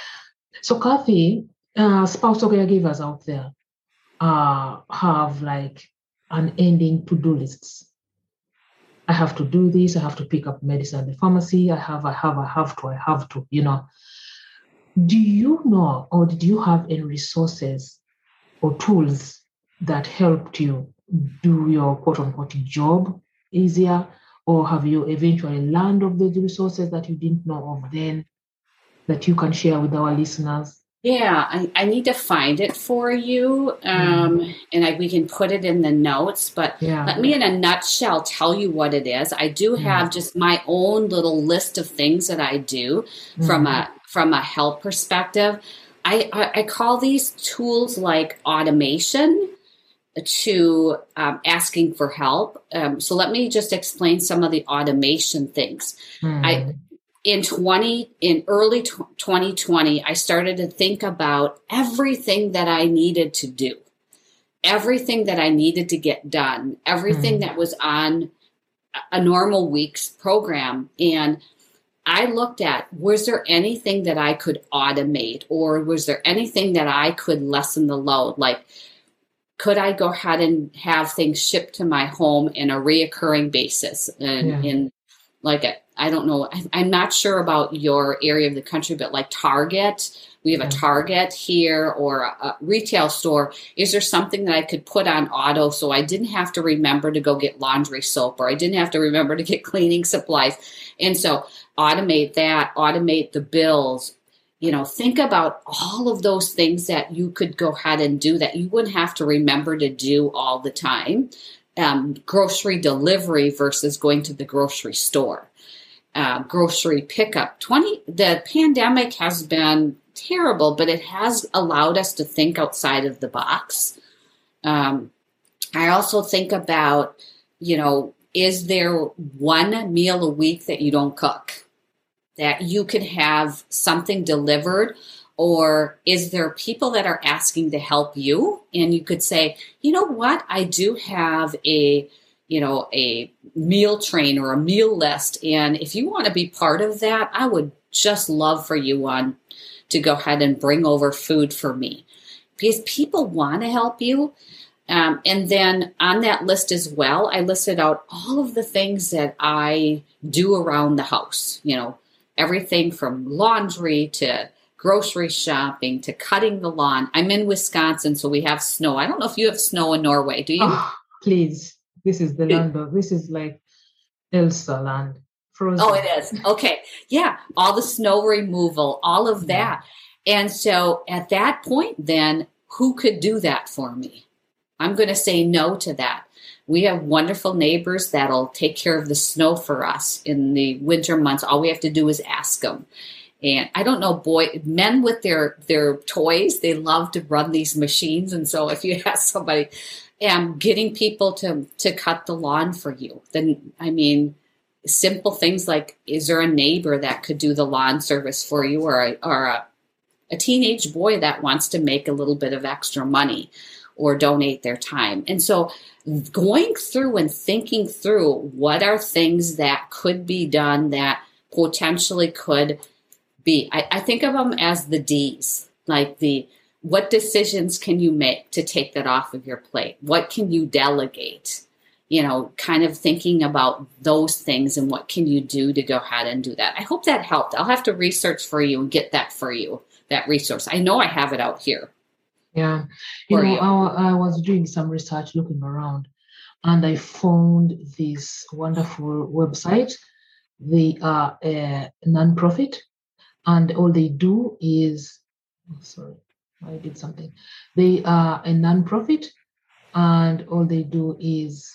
[0.62, 3.52] So, Kathy, uh, spousal caregivers out there
[4.20, 5.82] uh, have like
[6.30, 7.85] unending to do lists
[9.08, 9.96] I have to do this.
[9.96, 11.70] I have to pick up medicine at the pharmacy.
[11.70, 13.86] I have, I have, I have to, I have to, you know.
[15.06, 18.00] Do you know or did you have any resources
[18.62, 19.40] or tools
[19.82, 20.92] that helped you
[21.42, 23.20] do your quote unquote job
[23.52, 24.06] easier?
[24.46, 28.24] Or have you eventually learned of those resources that you didn't know of then
[29.06, 30.80] that you can share with our listeners?
[31.06, 34.56] Yeah, I, I, need to find it for you, um, mm.
[34.72, 36.50] and I, we can put it in the notes.
[36.50, 37.04] But yeah.
[37.04, 39.32] let me, in a nutshell, tell you what it is.
[39.32, 43.04] I do have just my own little list of things that I do
[43.38, 43.46] mm.
[43.46, 45.62] from a from a health perspective.
[46.04, 49.50] I, I, I call these tools like automation
[50.24, 52.64] to um, asking for help.
[52.72, 55.94] Um, so let me just explain some of the automation things.
[56.20, 56.44] Mm.
[56.44, 56.74] I
[57.26, 63.48] in 20 in early 2020 i started to think about everything that i needed to
[63.48, 63.74] do.
[64.62, 66.76] Everything that i needed to get done.
[66.86, 67.48] Everything mm-hmm.
[67.48, 68.30] that was on
[69.10, 70.88] a normal week's program.
[71.00, 71.42] And
[72.06, 75.44] i looked at was there anything that i could automate?
[75.48, 78.38] Or was there anything that i could lessen the load?
[78.38, 78.64] Like
[79.58, 84.08] could i go ahead and have things shipped to my home in a reoccurring basis?
[84.20, 84.70] And yeah.
[84.70, 84.92] in
[85.42, 86.48] like a I don't know.
[86.72, 90.10] I'm not sure about your area of the country, but like Target,
[90.44, 93.52] we have a Target here or a, a, retail store.
[93.76, 97.10] Is there something that I could put on auto so I didn't have to remember
[97.10, 100.56] to go get laundry soap or I didn't have to remember to get cleaning supplies?
[101.00, 101.46] And so
[101.78, 104.12] automate that, automate the bills.
[104.60, 108.38] You know, think about all of those things that you could go ahead and do
[108.38, 111.30] that you wouldn't have to remember to do all the time.
[111.76, 115.50] Um, grocery delivery versus going to the grocery store
[116.16, 117.60] uh, grocery pickup.
[117.60, 123.20] 20 the pandemic has been terrible, but it has allowed us to think outside of
[123.20, 123.98] the box.
[124.64, 125.10] Um,
[125.74, 127.22] I also think about,
[127.60, 131.66] you know, is there one meal a week that you don't cook?
[132.38, 134.96] That you could have something delivered?
[135.36, 138.62] Or is there people that are asking to help you?
[138.72, 140.46] And you could say, you know what?
[140.48, 142.08] I do have a,
[142.48, 145.42] you know, a meal train or a meal list.
[145.44, 149.06] And if you want to be part of that, I would just love for you
[149.08, 149.36] on
[149.88, 152.06] to go ahead and bring over food for me
[152.56, 154.34] because people want to help you.
[154.88, 159.10] Um, and then on that list as well, I listed out all of the things
[159.10, 161.60] that I do around the house.
[161.64, 161.98] You know,
[162.38, 167.10] everything from laundry to grocery shopping to cutting the lawn.
[167.14, 168.96] I'm in Wisconsin, so we have snow.
[168.96, 170.42] I don't know if you have snow in Norway.
[170.42, 170.60] Do you?
[170.62, 171.75] Oh, please,
[172.06, 173.60] this is the land of this is like
[174.32, 175.18] Elsa land.
[175.52, 175.86] Frozen.
[175.86, 176.38] Oh, it is.
[176.44, 176.80] Okay.
[177.08, 177.38] Yeah.
[177.56, 179.82] All the snow removal, all of that.
[180.26, 180.38] Yeah.
[180.38, 184.26] And so at that point, then who could do that for me?
[184.78, 186.24] I'm going to say no to that.
[186.66, 191.16] We have wonderful neighbors that'll take care of the snow for us in the winter
[191.16, 191.42] months.
[191.42, 192.84] All we have to do is ask them.
[193.42, 197.76] And I don't know, boy, men with their their toys, they love to run these
[197.76, 198.32] machines.
[198.32, 199.68] And so if you ask somebody,
[200.22, 204.34] um, getting people to to cut the lawn for you, then I mean,
[204.86, 208.82] simple things like, is there a neighbor that could do the lawn service for you,
[208.82, 209.66] or a, or a
[210.30, 213.50] a teenage boy that wants to make a little bit of extra money
[213.94, 215.24] or donate their time.
[215.26, 215.70] And so
[216.32, 222.78] going through and thinking through what are things that could be done that potentially could
[223.42, 226.48] be, I, I think of them as the D's, like the
[226.86, 229.96] what decisions can you make to take that off of your plate?
[230.02, 231.62] What can you delegate?
[232.08, 235.96] You know, kind of thinking about those things and what can you do to go
[235.96, 236.76] ahead and do that.
[236.78, 237.56] I hope that helped.
[237.56, 240.68] I'll have to research for you and get that for you, that resource.
[240.70, 241.90] I know I have it out here.
[242.54, 242.84] Yeah.
[243.28, 243.58] You know, you?
[243.58, 246.06] I, I was doing some research looking around
[246.62, 249.92] and I found this wonderful website.
[250.60, 252.80] They are a non-profit
[253.44, 255.18] and all they do is,
[255.72, 256.14] oh, sorry,
[256.68, 257.32] I did something.
[257.74, 259.26] They are a non-profit
[259.94, 261.74] and all they do is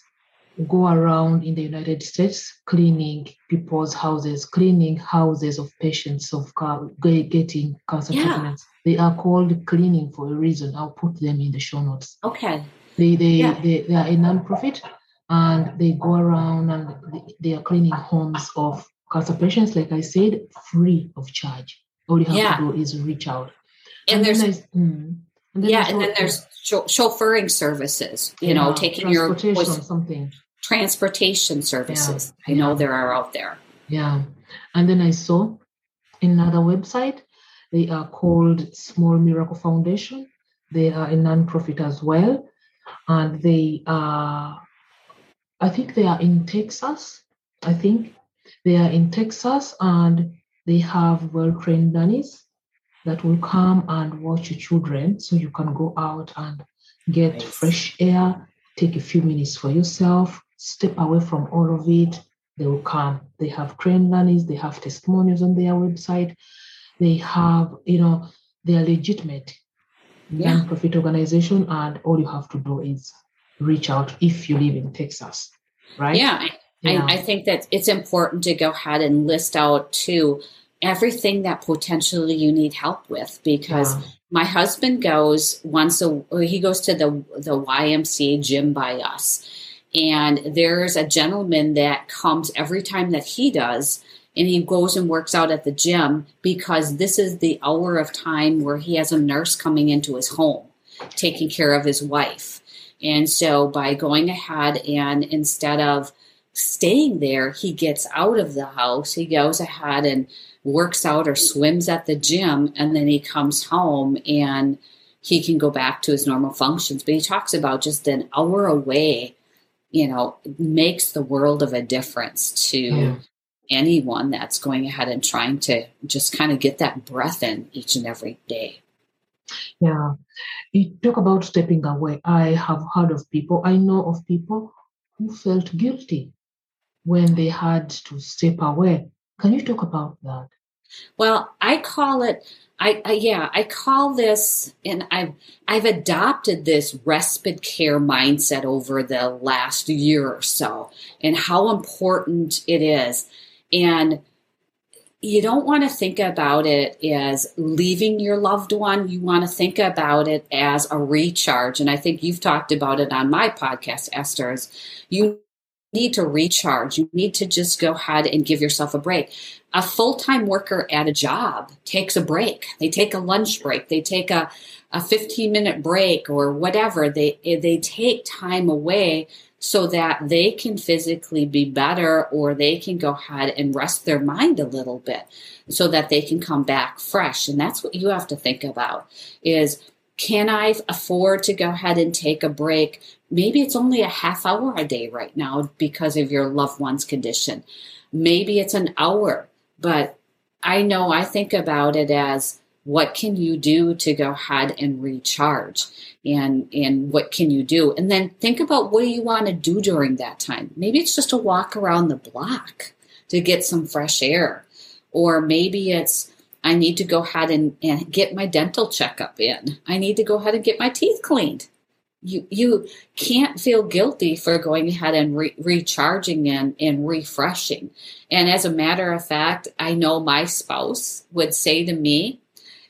[0.67, 6.89] go around in the United States cleaning people's houses, cleaning houses of patients of car,
[7.01, 8.23] getting cancer yeah.
[8.23, 8.65] treatments.
[8.85, 10.75] They are called cleaning for a reason.
[10.75, 12.17] I'll put them in the show notes.
[12.23, 12.63] Okay.
[12.97, 13.59] They they yeah.
[13.61, 14.81] they, they are a non-profit
[15.29, 20.41] and they go around and they are cleaning homes of cancer patients, like I said,
[20.69, 21.81] free of charge.
[22.07, 22.57] All you have yeah.
[22.57, 23.51] to do is reach out.
[24.07, 25.19] And, and there's, there's mm,
[25.53, 28.35] and yeah, and then there's chauffeuring services.
[28.41, 30.31] You yeah, know, taking your something
[30.63, 32.33] transportation services.
[32.47, 33.57] Yeah, I know there are out there.
[33.87, 34.23] Yeah,
[34.73, 35.57] and then I saw
[36.21, 37.21] another website
[37.71, 40.27] they are called Small Miracle Foundation.
[40.71, 42.47] They are a nonprofit as well.
[43.07, 44.61] And they are,
[45.59, 47.23] I think they are in Texas.
[47.61, 48.13] I think
[48.65, 50.33] they are in Texas and
[50.65, 52.43] they have well trained nannies
[53.05, 56.63] that will come and watch your children so you can go out and
[57.09, 57.43] get nice.
[57.43, 62.21] fresh air, take a few minutes for yourself, step away from all of it.
[62.57, 63.21] They will come.
[63.39, 66.35] They have trained nannies, they have testimonials on their website
[67.01, 68.27] they have, you know,
[68.63, 69.57] they are legitimate
[70.29, 70.53] yeah.
[70.53, 73.11] non-profit organization, and all you have to do is
[73.59, 75.49] reach out if you live in Texas,
[75.97, 76.15] right?
[76.15, 76.45] Yeah,
[76.81, 77.03] yeah.
[77.03, 80.41] I, I think that it's important to go ahead and list out too
[80.81, 84.03] everything that potentially you need help with because yeah.
[84.31, 89.47] my husband goes once a he goes to the the YMCA gym by us
[89.93, 94.03] and there's a gentleman that comes every time that he does
[94.35, 98.13] and he goes and works out at the gym because this is the hour of
[98.13, 100.65] time where he has a nurse coming into his home
[101.09, 102.61] taking care of his wife.
[103.01, 106.11] And so by going ahead and instead of
[106.53, 110.27] staying there, he gets out of the house, he goes ahead and
[110.63, 114.77] works out or swims at the gym, and then he comes home and
[115.21, 117.03] he can go back to his normal functions.
[117.03, 119.35] But he talks about just an hour away,
[119.89, 123.15] you know, makes the world of a difference to yeah
[123.71, 127.95] anyone that's going ahead and trying to just kind of get that breath in each
[127.95, 128.81] and every day.
[129.79, 130.15] Yeah.
[130.73, 132.21] You talk about stepping away.
[132.23, 134.73] I have heard of people, I know of people
[135.17, 136.33] who felt guilty
[137.03, 139.09] when they had to step away.
[139.41, 140.49] Can you talk about that?
[141.17, 142.45] Well, I call it
[142.81, 145.33] I, I, yeah, I call this, and I've
[145.67, 150.89] I've adopted this respite care mindset over the last year or so,
[151.21, 153.29] and how important it is.
[153.71, 154.21] And
[155.21, 159.07] you don't want to think about it as leaving your loved one.
[159.09, 161.79] You want to think about it as a recharge.
[161.79, 164.53] And I think you've talked about it on my podcast, Esther.
[164.53, 164.71] Is
[165.07, 165.39] you
[165.93, 166.97] need to recharge.
[166.97, 169.31] You need to just go ahead and give yourself a break.
[169.73, 172.65] A full time worker at a job takes a break.
[172.79, 173.89] They take a lunch break.
[173.89, 174.49] They take a,
[174.91, 177.09] a 15 minute break or whatever.
[177.09, 179.27] They, they take time away
[179.59, 184.19] so that they can physically be better or they can go ahead and rest their
[184.19, 185.27] mind a little bit
[185.69, 187.47] so that they can come back fresh.
[187.47, 189.07] And that's what you have to think about
[189.43, 189.81] is
[190.17, 193.01] can I afford to go ahead and take a break?
[193.31, 197.05] Maybe it's only a half hour a day right now because of your loved one's
[197.05, 197.63] condition.
[198.11, 199.47] Maybe it's an hour,
[199.79, 200.19] but
[200.61, 205.01] I know I think about it as what can you do to go ahead and
[205.01, 205.85] recharge
[206.25, 209.53] and and what can you do and then think about what do you want to
[209.53, 212.91] do during that time maybe it's just a walk around the block
[213.27, 214.65] to get some fresh air
[215.11, 216.31] or maybe it's
[216.63, 219.79] I need to go ahead and, and get my dental checkup in.
[219.87, 221.67] I need to go ahead and get my teeth cleaned.
[222.23, 227.91] You you can't feel guilty for going ahead and re- recharging and, and refreshing.
[228.29, 232.39] And as a matter of fact, I know my spouse would say to me,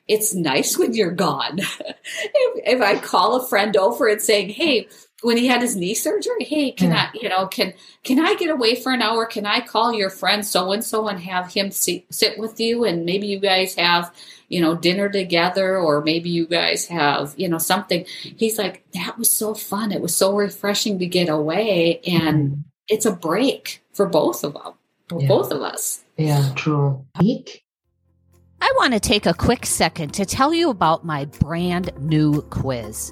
[0.07, 1.59] it's nice when you're gone.
[1.59, 4.89] if, if I call a friend over and saying, hey,
[5.21, 7.09] when he had his knee surgery, hey, can yeah.
[7.13, 9.25] I, you know, can can I get away for an hour?
[9.25, 12.83] Can I call your friend so and so and have him sit, sit with you,
[12.83, 14.13] and maybe you guys have,
[14.49, 18.05] you know, dinner together, or maybe you guys have, you know, something.
[18.21, 19.91] He's like, that was so fun.
[19.91, 22.63] It was so refreshing to get away, and mm.
[22.87, 24.73] it's a break for both of them,
[25.07, 25.27] for yeah.
[25.27, 26.03] both of us.
[26.17, 27.05] Yeah, true.
[27.19, 27.63] Week.
[28.63, 33.11] I want to take a quick second to tell you about my brand new quiz.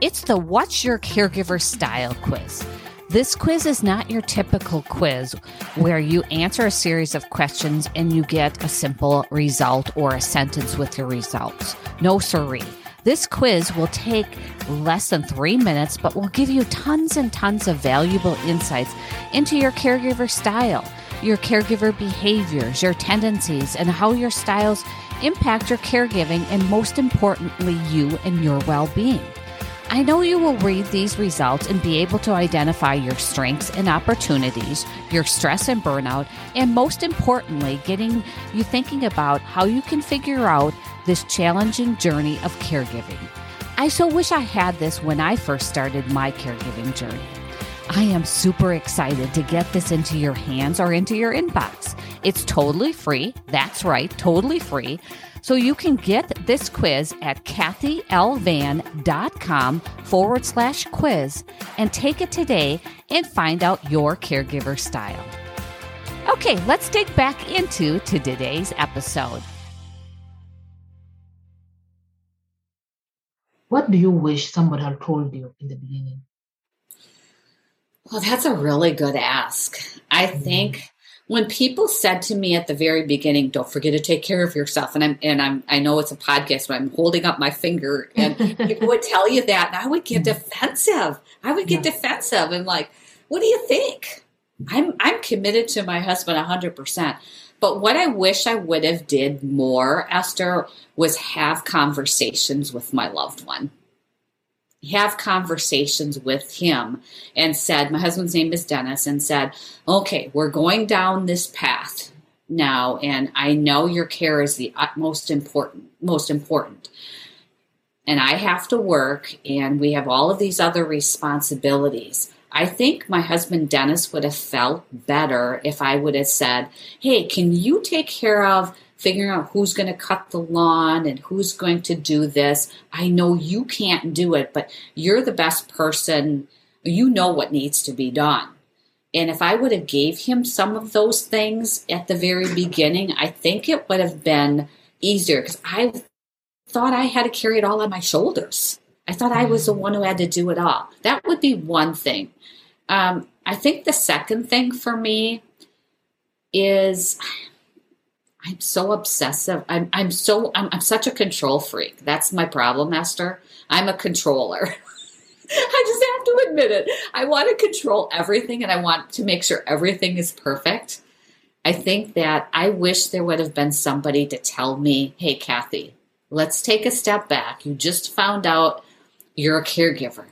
[0.00, 2.64] It's the What's Your Caregiver Style quiz.
[3.08, 5.32] This quiz is not your typical quiz
[5.74, 10.20] where you answer a series of questions and you get a simple result or a
[10.20, 11.74] sentence with your results.
[12.00, 12.62] No, siree.
[13.02, 14.28] This quiz will take
[14.68, 18.92] less than three minutes, but will give you tons and tons of valuable insights
[19.34, 20.84] into your caregiver style,
[21.24, 24.84] your caregiver behaviors, your tendencies, and how your styles
[25.24, 29.20] impact your caregiving, and most importantly, you and your well being.
[29.90, 33.88] I know you will read these results and be able to identify your strengths and
[33.88, 38.22] opportunities, your stress and burnout, and most importantly, getting
[38.52, 40.74] you thinking about how you can figure out
[41.06, 43.18] this challenging journey of caregiving.
[43.78, 47.24] I so wish I had this when I first started my caregiving journey.
[47.88, 51.98] I am super excited to get this into your hands or into your inbox.
[52.22, 53.32] It's totally free.
[53.46, 55.00] That's right, totally free.
[55.42, 61.44] So you can get this quiz at kathylynn.com forward slash quiz
[61.78, 65.24] and take it today and find out your caregiver style.
[66.28, 69.42] Okay, let's dig back into to today's episode.
[73.68, 76.22] What do you wish someone had told you in the beginning?
[78.10, 79.78] Well, that's a really good ask.
[80.10, 80.40] I mm-hmm.
[80.40, 80.82] think
[81.28, 84.56] when people said to me at the very beginning, "Don't forget to take care of
[84.56, 87.50] yourself," and I'm and I'm I know it's a podcast, but I'm holding up my
[87.50, 91.20] finger, and people would tell you that, and I would get defensive.
[91.44, 91.92] I would get yeah.
[91.92, 92.90] defensive, and like,
[93.28, 94.24] what do you think?
[94.68, 97.16] I'm I'm committed to my husband hundred percent.
[97.60, 103.08] But what I wish I would have did more, Esther, was have conversations with my
[103.08, 103.70] loved one
[104.92, 107.02] have conversations with him
[107.34, 109.52] and said, my husband's name is Dennis, and said,
[109.86, 112.12] okay, we're going down this path
[112.48, 116.88] now, and I know your care is the utmost important, most important.
[118.06, 122.32] And I have to work, and we have all of these other responsibilities.
[122.50, 127.24] I think my husband Dennis would have felt better if I would have said, Hey,
[127.24, 131.52] can you take care of figuring out who's going to cut the lawn and who's
[131.52, 132.70] going to do this.
[132.92, 136.48] I know you can't do it, but you're the best person.
[136.82, 138.48] You know what needs to be done.
[139.14, 143.12] And if I would have gave him some of those things at the very beginning,
[143.12, 144.68] I think it would have been
[145.00, 145.92] easier because I
[146.68, 148.80] thought I had to carry it all on my shoulders.
[149.06, 150.90] I thought I was the one who had to do it all.
[151.02, 152.34] That would be one thing.
[152.90, 155.42] Um, I think the second thing for me
[156.52, 157.18] is
[158.48, 159.62] I'm so obsessive.
[159.68, 161.98] I'm I'm so I'm, I'm such a control freak.
[161.98, 163.42] That's my problem, Esther.
[163.68, 164.66] I'm a controller.
[165.50, 166.90] I just have to admit it.
[167.12, 171.02] I want to control everything and I want to make sure everything is perfect.
[171.62, 175.94] I think that I wish there would have been somebody to tell me, hey, Kathy,
[176.30, 177.66] let's take a step back.
[177.66, 178.82] You just found out
[179.34, 180.24] you're a caregiver.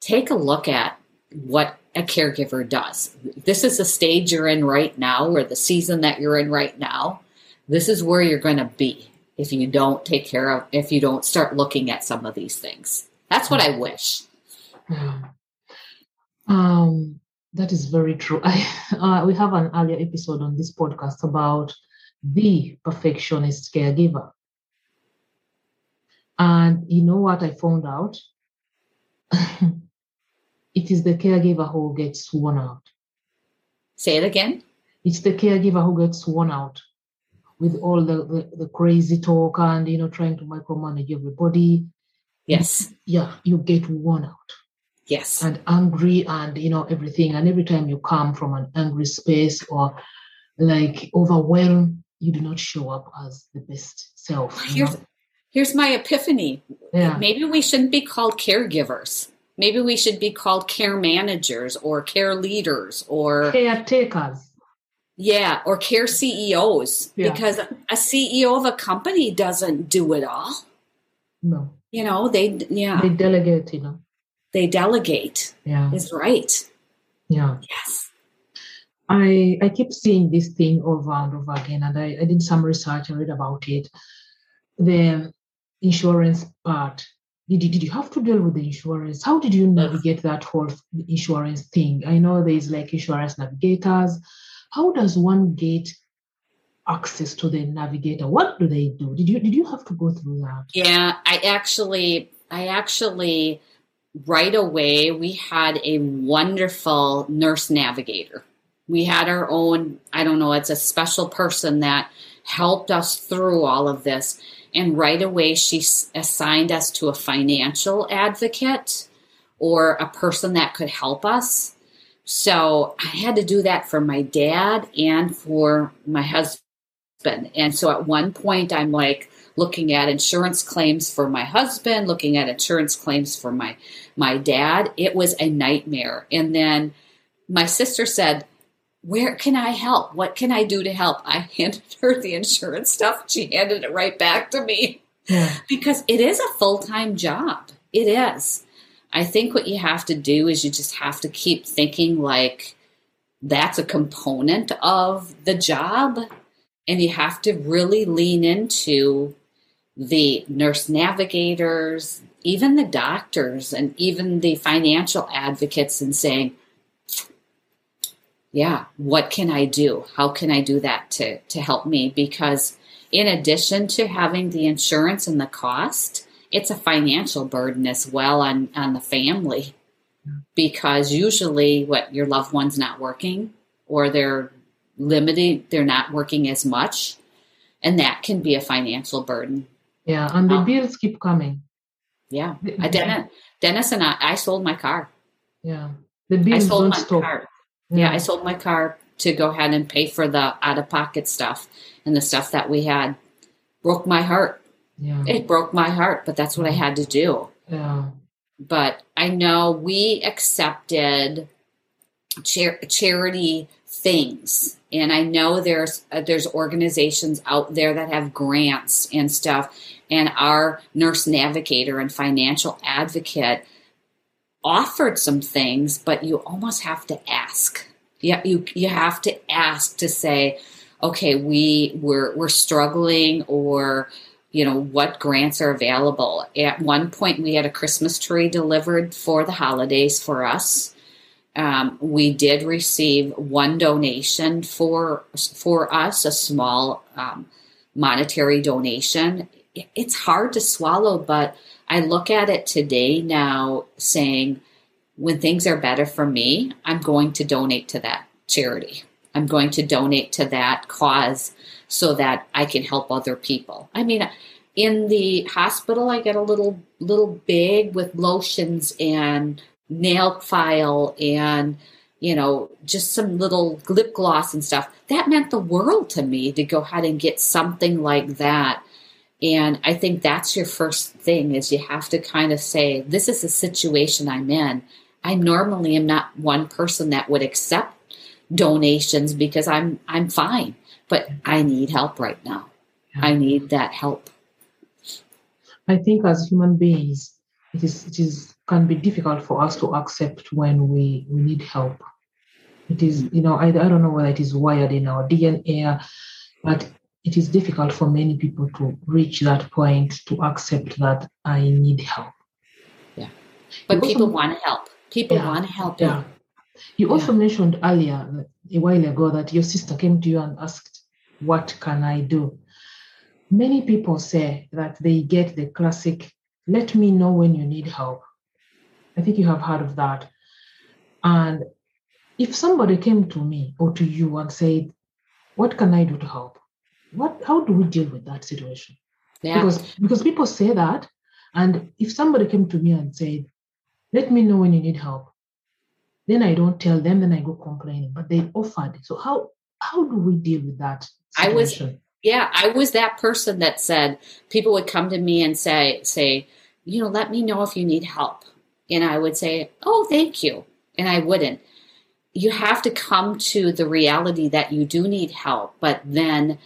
[0.00, 0.99] Take a look at
[1.32, 3.16] what a caregiver does.
[3.44, 6.78] This is the stage you're in right now, or the season that you're in right
[6.78, 7.20] now.
[7.68, 11.00] This is where you're going to be if you don't take care of, if you
[11.00, 13.08] don't start looking at some of these things.
[13.28, 14.22] That's what I wish.
[16.46, 17.20] Um,
[17.54, 18.40] That is very true.
[18.44, 21.74] I, uh, we have an earlier episode on this podcast about
[22.22, 24.30] the perfectionist caregiver.
[26.38, 28.16] And you know what I found out?
[30.74, 32.82] it is the caregiver who gets worn out.
[33.96, 34.62] Say it again.
[35.04, 36.80] It's the caregiver who gets worn out
[37.58, 41.86] with all the, the, the crazy talk and you know trying to micromanage everybody.
[42.46, 42.92] Yes.
[43.04, 44.36] Yeah, you get worn out
[45.06, 45.42] Yes.
[45.42, 47.34] and angry and you know everything.
[47.34, 49.96] And every time you come from an angry space or
[50.58, 54.62] like overwhelmed, you do not show up as the best self.
[54.64, 55.00] Here's know?
[55.50, 56.62] here's my epiphany.
[56.92, 57.16] Yeah.
[57.18, 59.28] Maybe we shouldn't be called caregivers.
[59.60, 64.38] Maybe we should be called care managers or care leaders or Caretakers.
[65.32, 67.30] yeah, or care CEOs Yeah.
[67.30, 70.52] because a CEO of a company doesn't do it all.
[71.42, 71.60] No.
[71.92, 73.96] You know, they yeah, They delegate, you know.
[74.54, 75.54] they delegate.
[75.64, 75.92] Yeah.
[75.92, 76.50] Is right.
[77.28, 77.58] Yeah.
[77.72, 77.90] Yes.
[79.10, 82.64] I I keep seeing this thing over and over again, and I, I did some
[82.64, 83.10] research.
[83.10, 83.88] I read about it.
[84.78, 85.32] The
[85.82, 86.98] insurance part.
[87.50, 89.24] Did you, did you have to deal with the insurance?
[89.24, 90.70] How did you navigate that whole
[91.08, 92.04] insurance thing?
[92.06, 94.20] I know there's like insurance navigators.
[94.70, 95.88] How does one get
[96.88, 98.28] access to the navigator?
[98.28, 99.16] What do they do?
[99.16, 100.66] Did you did you have to go through that?
[100.74, 103.60] Yeah, I actually, I actually,
[104.26, 108.44] right away, we had a wonderful nurse navigator.
[108.86, 112.10] We had our own, I don't know, it's a special person that
[112.44, 114.40] helped us through all of this.
[114.74, 115.78] And right away, she
[116.14, 119.08] assigned us to a financial advocate
[119.58, 121.74] or a person that could help us.
[122.24, 127.50] So I had to do that for my dad and for my husband.
[127.54, 132.36] And so at one point, I'm like, looking at insurance claims for my husband, looking
[132.36, 133.76] at insurance claims for my
[134.16, 134.90] my dad.
[134.96, 136.26] It was a nightmare.
[136.32, 136.94] And then
[137.48, 138.46] my sister said,
[139.02, 140.14] "Where can I help?
[140.14, 143.24] What can I do to help?" I handed her the insurance stuff.
[143.28, 145.58] She handed it right back to me Yeah.
[145.68, 147.68] because it is a full-time job.
[147.92, 148.64] It is.
[149.12, 152.76] I think what you have to do is you just have to keep thinking like
[153.42, 156.20] that's a component of the job
[156.86, 159.34] and you have to really lean into
[159.96, 166.54] the nurse navigators, even the doctors, and even the financial advocates, and saying,
[168.52, 170.04] Yeah, what can I do?
[170.16, 172.12] How can I do that to, to help me?
[172.14, 172.76] Because
[173.12, 178.40] in addition to having the insurance and the cost, it's a financial burden as well
[178.40, 179.74] on, on the family.
[180.54, 183.54] Because usually, what your loved one's not working,
[183.86, 184.52] or they're
[184.98, 187.16] limited, they're not working as much,
[187.82, 189.66] and that can be a financial burden.
[190.04, 190.28] Yeah.
[190.32, 191.62] And the Um, bills keep coming.
[192.28, 192.56] Yeah.
[192.62, 193.30] Dennis,
[193.60, 195.08] Dennis and I, I sold my car.
[195.62, 195.90] Yeah.
[196.28, 197.22] The I bills sold don't my stop.
[197.22, 197.48] car.
[197.90, 201.28] Yeah, I sold my car to go ahead and pay for the out of pocket
[201.28, 201.68] stuff
[202.04, 203.16] and the stuff that we had.
[203.82, 204.62] Broke my heart.
[204.98, 205.24] Yeah.
[205.26, 207.48] It broke my heart, but that's what I had to do.
[207.68, 208.04] Yeah.
[208.58, 211.48] But I know we accepted
[212.44, 219.08] char- charity things, and I know there's uh, there's organizations out there that have grants
[219.12, 219.74] and stuff.
[220.10, 223.64] And our nurse navigator and financial advocate
[224.64, 227.86] offered some things, but you almost have to ask.
[228.20, 230.58] Yeah, you you have to ask to say,
[231.02, 234.10] okay, we we're we're struggling, or
[234.50, 236.46] you know what grants are available.
[236.56, 240.94] At one point, we had a Christmas tree delivered for the holidays for us.
[241.56, 247.46] Um, we did receive one donation for for us, a small um,
[247.94, 249.48] monetary donation.
[249.74, 251.56] It's hard to swallow, but
[251.90, 254.60] I look at it today now, saying
[255.16, 259.02] when things are better for me, I'm going to donate to that charity.
[259.34, 261.52] I'm going to donate to that cause
[261.88, 263.90] so that I can help other people.
[263.92, 264.28] I mean,
[264.76, 271.76] in the hospital, I get a little little bag with lotions and nail file and
[272.20, 274.88] you know just some little lip gloss and stuff.
[275.08, 278.82] That meant the world to me to go ahead and get something like that.
[279.42, 283.28] And I think that's your first thing is you have to kind of say, this
[283.28, 284.82] is the situation I'm in.
[285.24, 287.96] I normally am not one person that would accept
[288.54, 290.74] donations because I'm I'm fine,
[291.08, 292.66] but I need help right now.
[293.16, 294.30] I need that help.
[295.88, 297.34] I think as human beings,
[297.74, 301.60] it is it is can be difficult for us to accept when we, we need
[301.60, 302.00] help.
[302.88, 306.00] It is, you know, I, I don't know whether it is wired in our DNA,
[306.62, 306.88] but
[307.24, 312.00] it is difficult for many people to reach that point to accept that I need
[312.00, 312.32] help.
[313.16, 313.28] Yeah.
[313.88, 314.88] But Also- people want help.
[315.10, 315.48] People Yeah.
[315.48, 316.18] want help Yeah.
[316.18, 316.24] you.
[316.96, 320.96] You also mentioned earlier, a while ago, that your sister came to you and asked,
[321.40, 322.58] What can I do?
[323.50, 326.32] Many people say that they get the classic,
[326.66, 328.22] Let me know when you need help.
[329.16, 330.30] I think you have heard of that.
[331.24, 331.64] And
[332.38, 334.92] if somebody came to me or to you and said,
[335.56, 336.58] What can I do to help?
[337.12, 338.96] What how do we deal with that situation?
[339.42, 339.56] Yeah.
[339.56, 341.08] Because because people say that,
[341.54, 343.46] and if somebody came to me and said,
[344.12, 345.32] Let me know when you need help,
[346.26, 348.12] then I don't tell them, then I go complaining.
[348.14, 348.98] But they offered.
[349.02, 349.50] So how
[349.80, 351.08] how do we deal with that?
[351.30, 351.52] Situation?
[351.52, 354.18] I was yeah, I was that person that said
[354.50, 356.48] people would come to me and say say,
[356.84, 358.44] you know, let me know if you need help.
[358.90, 360.64] And I would say, Oh, thank you.
[360.98, 361.60] And I wouldn't.
[362.32, 366.58] You have to come to the reality that you do need help, but then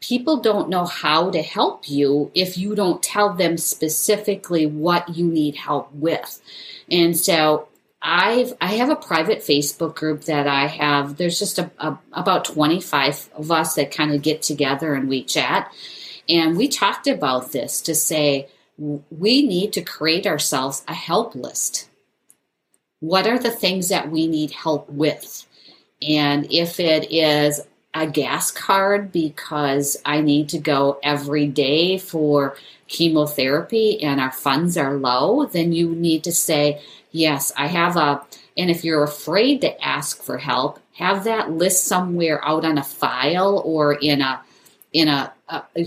[0.00, 5.26] people don't know how to help you if you don't tell them specifically what you
[5.26, 6.40] need help with.
[6.90, 7.68] And so
[8.00, 11.16] I've I have a private Facebook group that I have.
[11.16, 15.24] There's just a, a, about 25 of us that kind of get together and we
[15.24, 15.72] chat.
[16.28, 21.88] And we talked about this to say we need to create ourselves a help list.
[23.00, 25.44] What are the things that we need help with?
[26.00, 27.60] And if it is
[27.98, 34.76] a gas card because I need to go every day for chemotherapy and our funds
[34.76, 38.22] are low, then you need to say, Yes, I have a,
[38.56, 42.84] and if you're afraid to ask for help, have that list somewhere out on a
[42.84, 44.42] file or in a,
[44.92, 45.32] in a,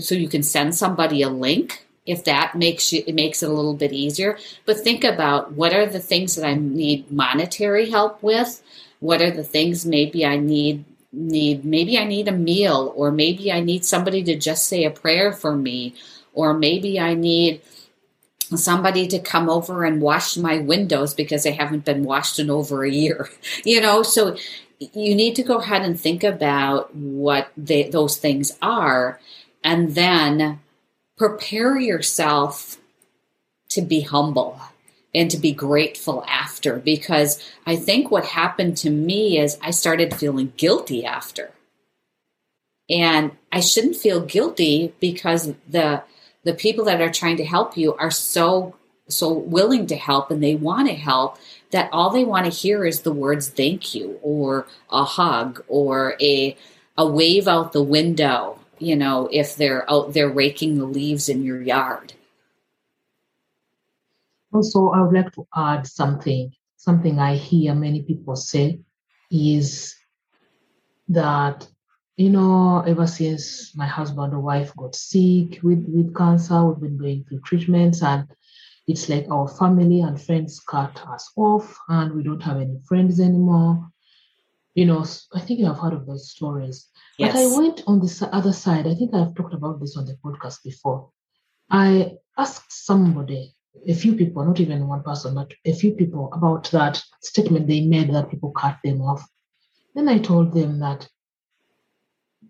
[0.00, 3.52] so you can send somebody a link if that makes you it makes it a
[3.52, 4.36] little bit easier.
[4.66, 8.60] But think about what are the things that i need monetary help with?
[8.98, 13.52] What are the things maybe i need need maybe i need a meal or maybe
[13.52, 15.94] i need somebody to just say a prayer for me
[16.32, 17.60] or maybe i need
[18.56, 22.84] somebody to come over and wash my windows because they haven't been washed in over
[22.84, 23.30] a year
[23.64, 24.02] you know?
[24.02, 24.36] So
[24.92, 29.20] you need to go ahead and think about what they, those things are
[29.62, 30.60] and then
[31.16, 32.78] prepare yourself
[33.68, 34.60] to be humble
[35.14, 40.14] and to be grateful after because I think what happened to me is I started
[40.14, 41.50] feeling guilty after.
[42.88, 46.02] And I shouldn't feel guilty because the
[46.44, 48.74] the people that are trying to help you are so
[49.08, 51.36] so willing to help and they want to help
[51.70, 56.16] that all they want to hear is the words thank you or a hug or
[56.20, 56.56] a
[56.98, 61.42] a wave out the window, you know, if they're out there raking the leaves in
[61.42, 62.12] your yard
[64.52, 66.52] also, I would like to add something.
[66.76, 68.80] Something I hear many people say
[69.30, 69.94] is
[71.08, 71.66] that,
[72.16, 76.98] you know, ever since my husband or wife got sick with, with cancer, we've been
[76.98, 78.26] going through treatments and
[78.88, 83.20] it's like our family and friends cut us off and we don't have any friends
[83.20, 83.88] anymore.
[84.74, 86.88] You know, I think you have heard of those stories.
[87.18, 87.32] Yes.
[87.32, 88.86] But I went on the other side.
[88.86, 91.10] I think I've talked about this on the podcast before.
[91.70, 93.54] I asked somebody
[93.86, 97.80] a few people, not even one person, but a few people about that statement they
[97.80, 99.26] made that people cut them off.
[99.94, 101.08] Then I told them that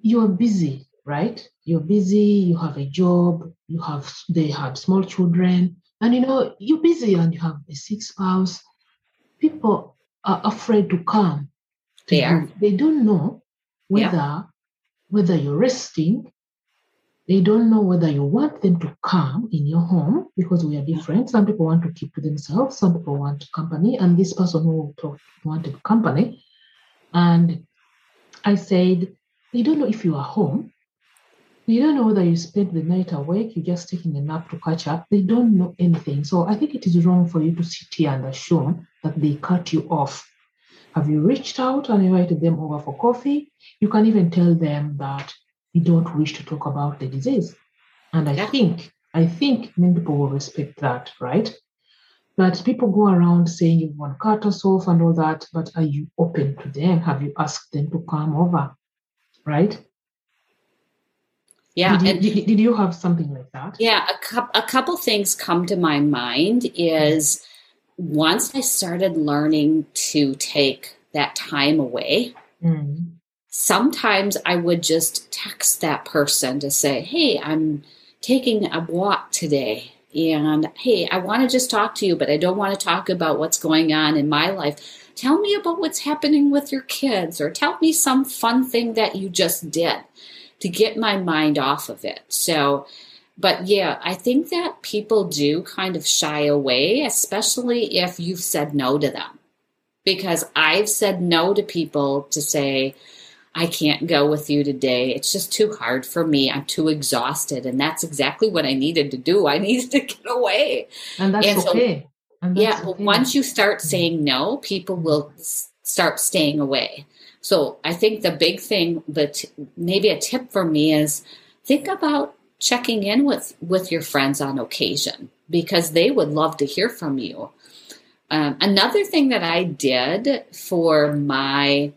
[0.00, 1.46] you're busy, right?
[1.64, 6.54] You're busy, you have a job, you have they have small children, and you know,
[6.58, 8.60] you're busy and you have a sick spouse.
[9.40, 11.48] People are afraid to come.
[12.08, 12.48] They are.
[12.60, 13.42] They don't know
[13.88, 14.42] whether yeah.
[15.08, 16.31] whether you're resting
[17.28, 20.84] they don't know whether you want them to come in your home because we are
[20.84, 21.30] different.
[21.30, 24.94] Some people want to keep to themselves, some people want company, and this person who
[25.44, 26.44] wanted company.
[27.14, 27.64] And
[28.44, 29.14] I said,
[29.52, 30.72] they don't know if you are home.
[31.68, 34.58] They don't know whether you spent the night awake, you're just taking a nap to
[34.58, 35.06] catch up.
[35.10, 36.24] They don't know anything.
[36.24, 39.36] So I think it is wrong for you to sit here and assume that they
[39.36, 40.28] cut you off.
[40.96, 43.52] Have you reached out and invited them over for coffee?
[43.78, 45.32] You can even tell them that
[45.74, 47.54] we don't wish to talk about the disease.
[48.12, 48.46] And I yeah.
[48.46, 51.54] think, I think many people will respect that, right?
[52.36, 55.70] But people go around saying you want to cut us off and all that, but
[55.76, 57.00] are you open to them?
[57.00, 58.74] Have you asked them to come over?
[59.44, 59.78] Right?
[61.74, 61.98] Yeah.
[61.98, 63.76] Did you, did, did you have something like that?
[63.78, 67.44] Yeah, a, cu- a couple things come to my mind is
[67.96, 73.12] once I started learning to take that time away, mm
[73.52, 77.84] sometimes I would just text that person to say, Hey, I'm
[78.22, 79.92] taking a walk today.
[80.16, 83.10] And hey, I want to just talk to you, but I don't want to talk
[83.10, 85.10] about what's going on in my life.
[85.16, 89.16] Tell me about what's happening with your kids, or tell me some fun thing that
[89.16, 90.00] you just did
[90.60, 92.22] to get my mind off of it.
[92.28, 92.86] So,
[93.38, 98.74] but yeah, I think that people do kind of shy away, especially if you've said
[98.74, 99.38] no to them.
[100.04, 102.96] because I've said no to people to say,
[103.54, 105.14] I can't go with you today.
[105.14, 106.50] It's just too hard for me.
[106.50, 107.66] I'm too exhausted.
[107.66, 109.46] And that's exactly what I needed to do.
[109.46, 110.88] I needed to get away.
[111.18, 112.08] And that's And so- okay.
[112.40, 113.04] And that's yeah, but okay.
[113.04, 115.32] once you start saying no, people will
[115.82, 117.06] start staying away.
[117.40, 119.44] So I think the big thing that
[119.76, 121.22] maybe a tip for me is
[121.64, 126.66] think about checking in with with your friends on occasion because they would love to
[126.66, 127.50] hear from you.
[128.30, 131.92] Um, another thing that I did for my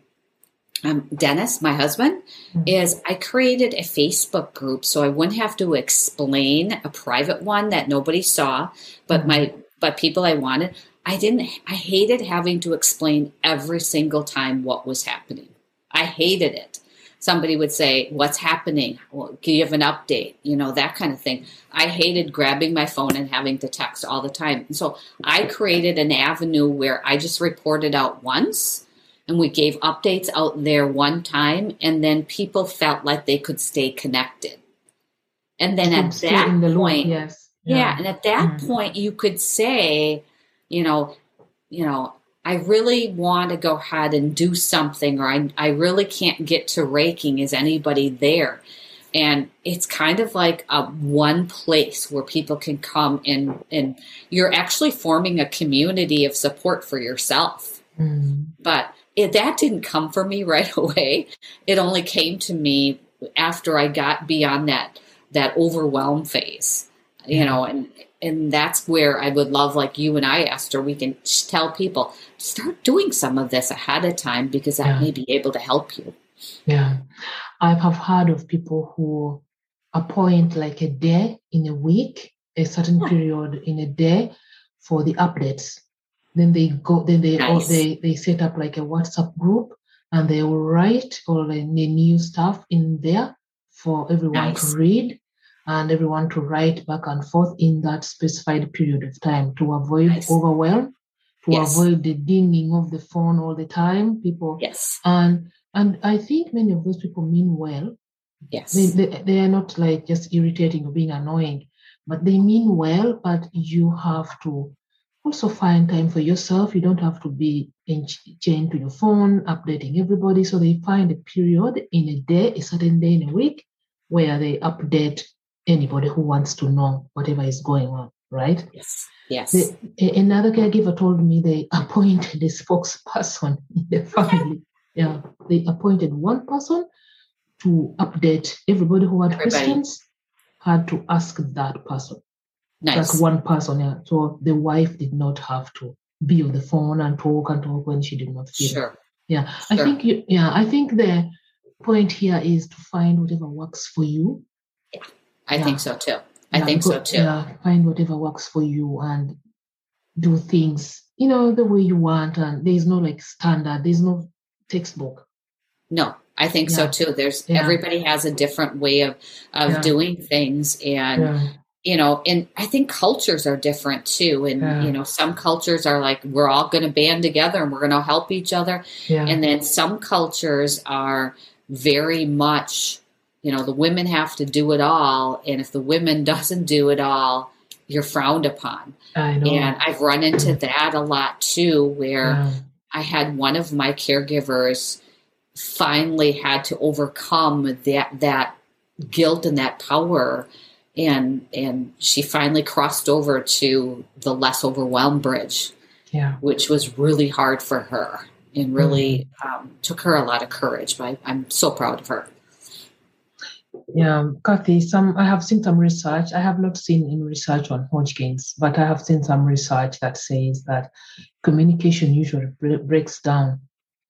[0.86, 2.22] um, Dennis, my husband,
[2.54, 2.64] Mhm.
[2.68, 7.70] is I created a Facebook group so I wouldn't have to explain a private one
[7.70, 8.70] that nobody saw,
[9.08, 9.28] but Mhm.
[9.28, 10.74] my but people I wanted.
[11.06, 11.42] I didn't.
[11.68, 15.50] I hated having to explain every single time what was happening.
[15.92, 16.80] I hated it.
[17.20, 19.00] Somebody would say, "What's happening?
[19.12, 21.46] Well, can you have an update?" You know that kind of thing.
[21.72, 24.66] I hated grabbing my phone and having to text all the time.
[24.68, 28.85] And so I created an avenue where I just reported out once
[29.28, 33.60] and we gave updates out there one time and then people felt like they could
[33.60, 34.60] stay connected.
[35.60, 37.50] And then at that the loop, point, yes.
[37.64, 38.68] yeah, and at that Mm.
[38.68, 40.24] point you could say,
[40.70, 41.16] you know,
[41.70, 42.14] you know,
[42.44, 46.68] I really want to go ahead and do something or I I really can't get
[46.70, 47.40] to raking.
[47.40, 48.62] Is anybody there?
[49.14, 53.98] And it's kind of like a one place where people can come and and
[54.30, 57.82] you're actually forming a community of support for yourself.
[58.00, 58.48] Mm.
[58.60, 61.28] But it, that didn't come for me right away.
[61.68, 63.02] It only came to me
[63.36, 65.00] after I got beyond that
[65.32, 66.90] that overwhelm phase,
[67.26, 67.46] you Yeah.
[67.46, 67.90] know, and
[68.22, 71.16] and that's where I would love, like you and I, Esther, we can
[71.48, 75.00] tell people start doing some of this ahead of time because Yeah.
[75.00, 76.14] may be able to help you.
[76.66, 76.98] Yeah.
[77.62, 79.42] I have heard of people who
[79.94, 83.10] appoint like a day in a week, a certain Yeah.
[83.10, 84.32] period in a day
[84.80, 85.82] for the updates.
[86.36, 87.68] Then they go, then they Nice.
[87.68, 89.74] they they set up like a WhatsApp group
[90.12, 93.36] and they will write all the new stuff in there
[93.72, 94.72] for everyone Nice.
[94.72, 95.20] to read
[95.68, 100.10] and everyone to write back and forth in that specified period of time to avoid
[100.10, 100.30] Nice.
[100.30, 100.94] overwhelm,
[101.46, 101.72] to Yes.
[101.72, 104.22] avoid the dinging of the phone all the time.
[104.22, 107.98] People Yes, and and I think many of those people mean well.
[108.52, 111.68] yes, They, they they are not like just irritating or being annoying,
[112.08, 113.20] but they mean well.
[113.24, 114.76] But you have to
[115.26, 116.76] also find time for yourself.
[116.76, 118.06] You don't have to be in
[118.40, 120.44] chained to your phone, updating everybody.
[120.44, 123.66] So they find a period in a day, a certain day in a week,
[124.10, 125.24] where they update
[125.68, 128.12] anybody who wants to know whatever is going on.
[128.32, 128.68] Right.
[128.74, 129.52] yes, yes.
[129.52, 134.62] The, another caregiver told me they appointed a spokesperson in the family.
[134.94, 136.86] Yeah, they appointed one person
[137.64, 139.50] to update everybody who had Everybody.
[139.52, 140.00] questions.
[140.60, 142.22] Had to ask that person.
[142.86, 143.14] Nice.
[143.14, 143.80] Like one person.
[143.80, 143.96] Yeah.
[144.06, 147.86] So the wife did not have to be on the phone and talk and talk
[147.88, 148.70] when she did not feel.
[148.70, 148.98] Sure.
[149.28, 149.86] Yeah, I Sure.
[149.86, 150.24] think you.
[150.28, 151.30] Yeah, I think the
[151.84, 154.44] point here is to find whatever works for you.
[155.48, 155.64] I Yeah.
[155.64, 156.18] think so too.
[156.54, 157.18] I Yeah, think so too.
[157.18, 159.38] Yeah, find whatever works for you and
[160.18, 162.38] do things, you know, the way you want.
[162.38, 164.30] And there's no like standard, there's no
[164.70, 165.28] textbook.
[165.90, 167.14] No, I think so too.
[167.16, 167.62] There's Yeah.
[167.62, 169.16] everybody has a different way of
[169.54, 169.82] of Yeah.
[169.82, 171.50] doing things, and Yeah.
[171.86, 174.46] You know, and I think cultures are different too.
[174.46, 174.84] And Yeah.
[174.84, 177.92] you know, some cultures are like we're all going to band together and we're going
[177.92, 179.26] to help each other, Yeah.
[179.26, 181.36] and then some cultures are
[181.70, 183.00] very much,
[183.44, 186.90] you know, the women have to do it all, and if the women doesn't do
[186.90, 187.52] it all,
[187.88, 188.96] you're frowned upon.
[189.16, 189.52] I know.
[189.52, 192.52] And I've run into that a lot too, where Yeah.
[192.92, 195.02] I had one of my caregivers
[195.56, 198.56] finally had to overcome that that
[199.12, 200.48] guilt and that power
[200.98, 205.72] and and she finally crossed over to the less overwhelmed bridge
[206.12, 206.34] Yeah.
[206.42, 208.20] which was really hard for her
[208.56, 212.08] and really um, took her a lot of courage but I, i'm so proud of
[212.08, 212.28] her
[213.94, 214.32] Yeah.
[214.46, 216.34] Kathy, some I have seen some research.
[216.34, 220.18] I have not seen in research on Hodgkin's, but I have seen some research that
[220.18, 220.92] says that
[221.44, 222.48] communication usually
[222.92, 223.60] breaks down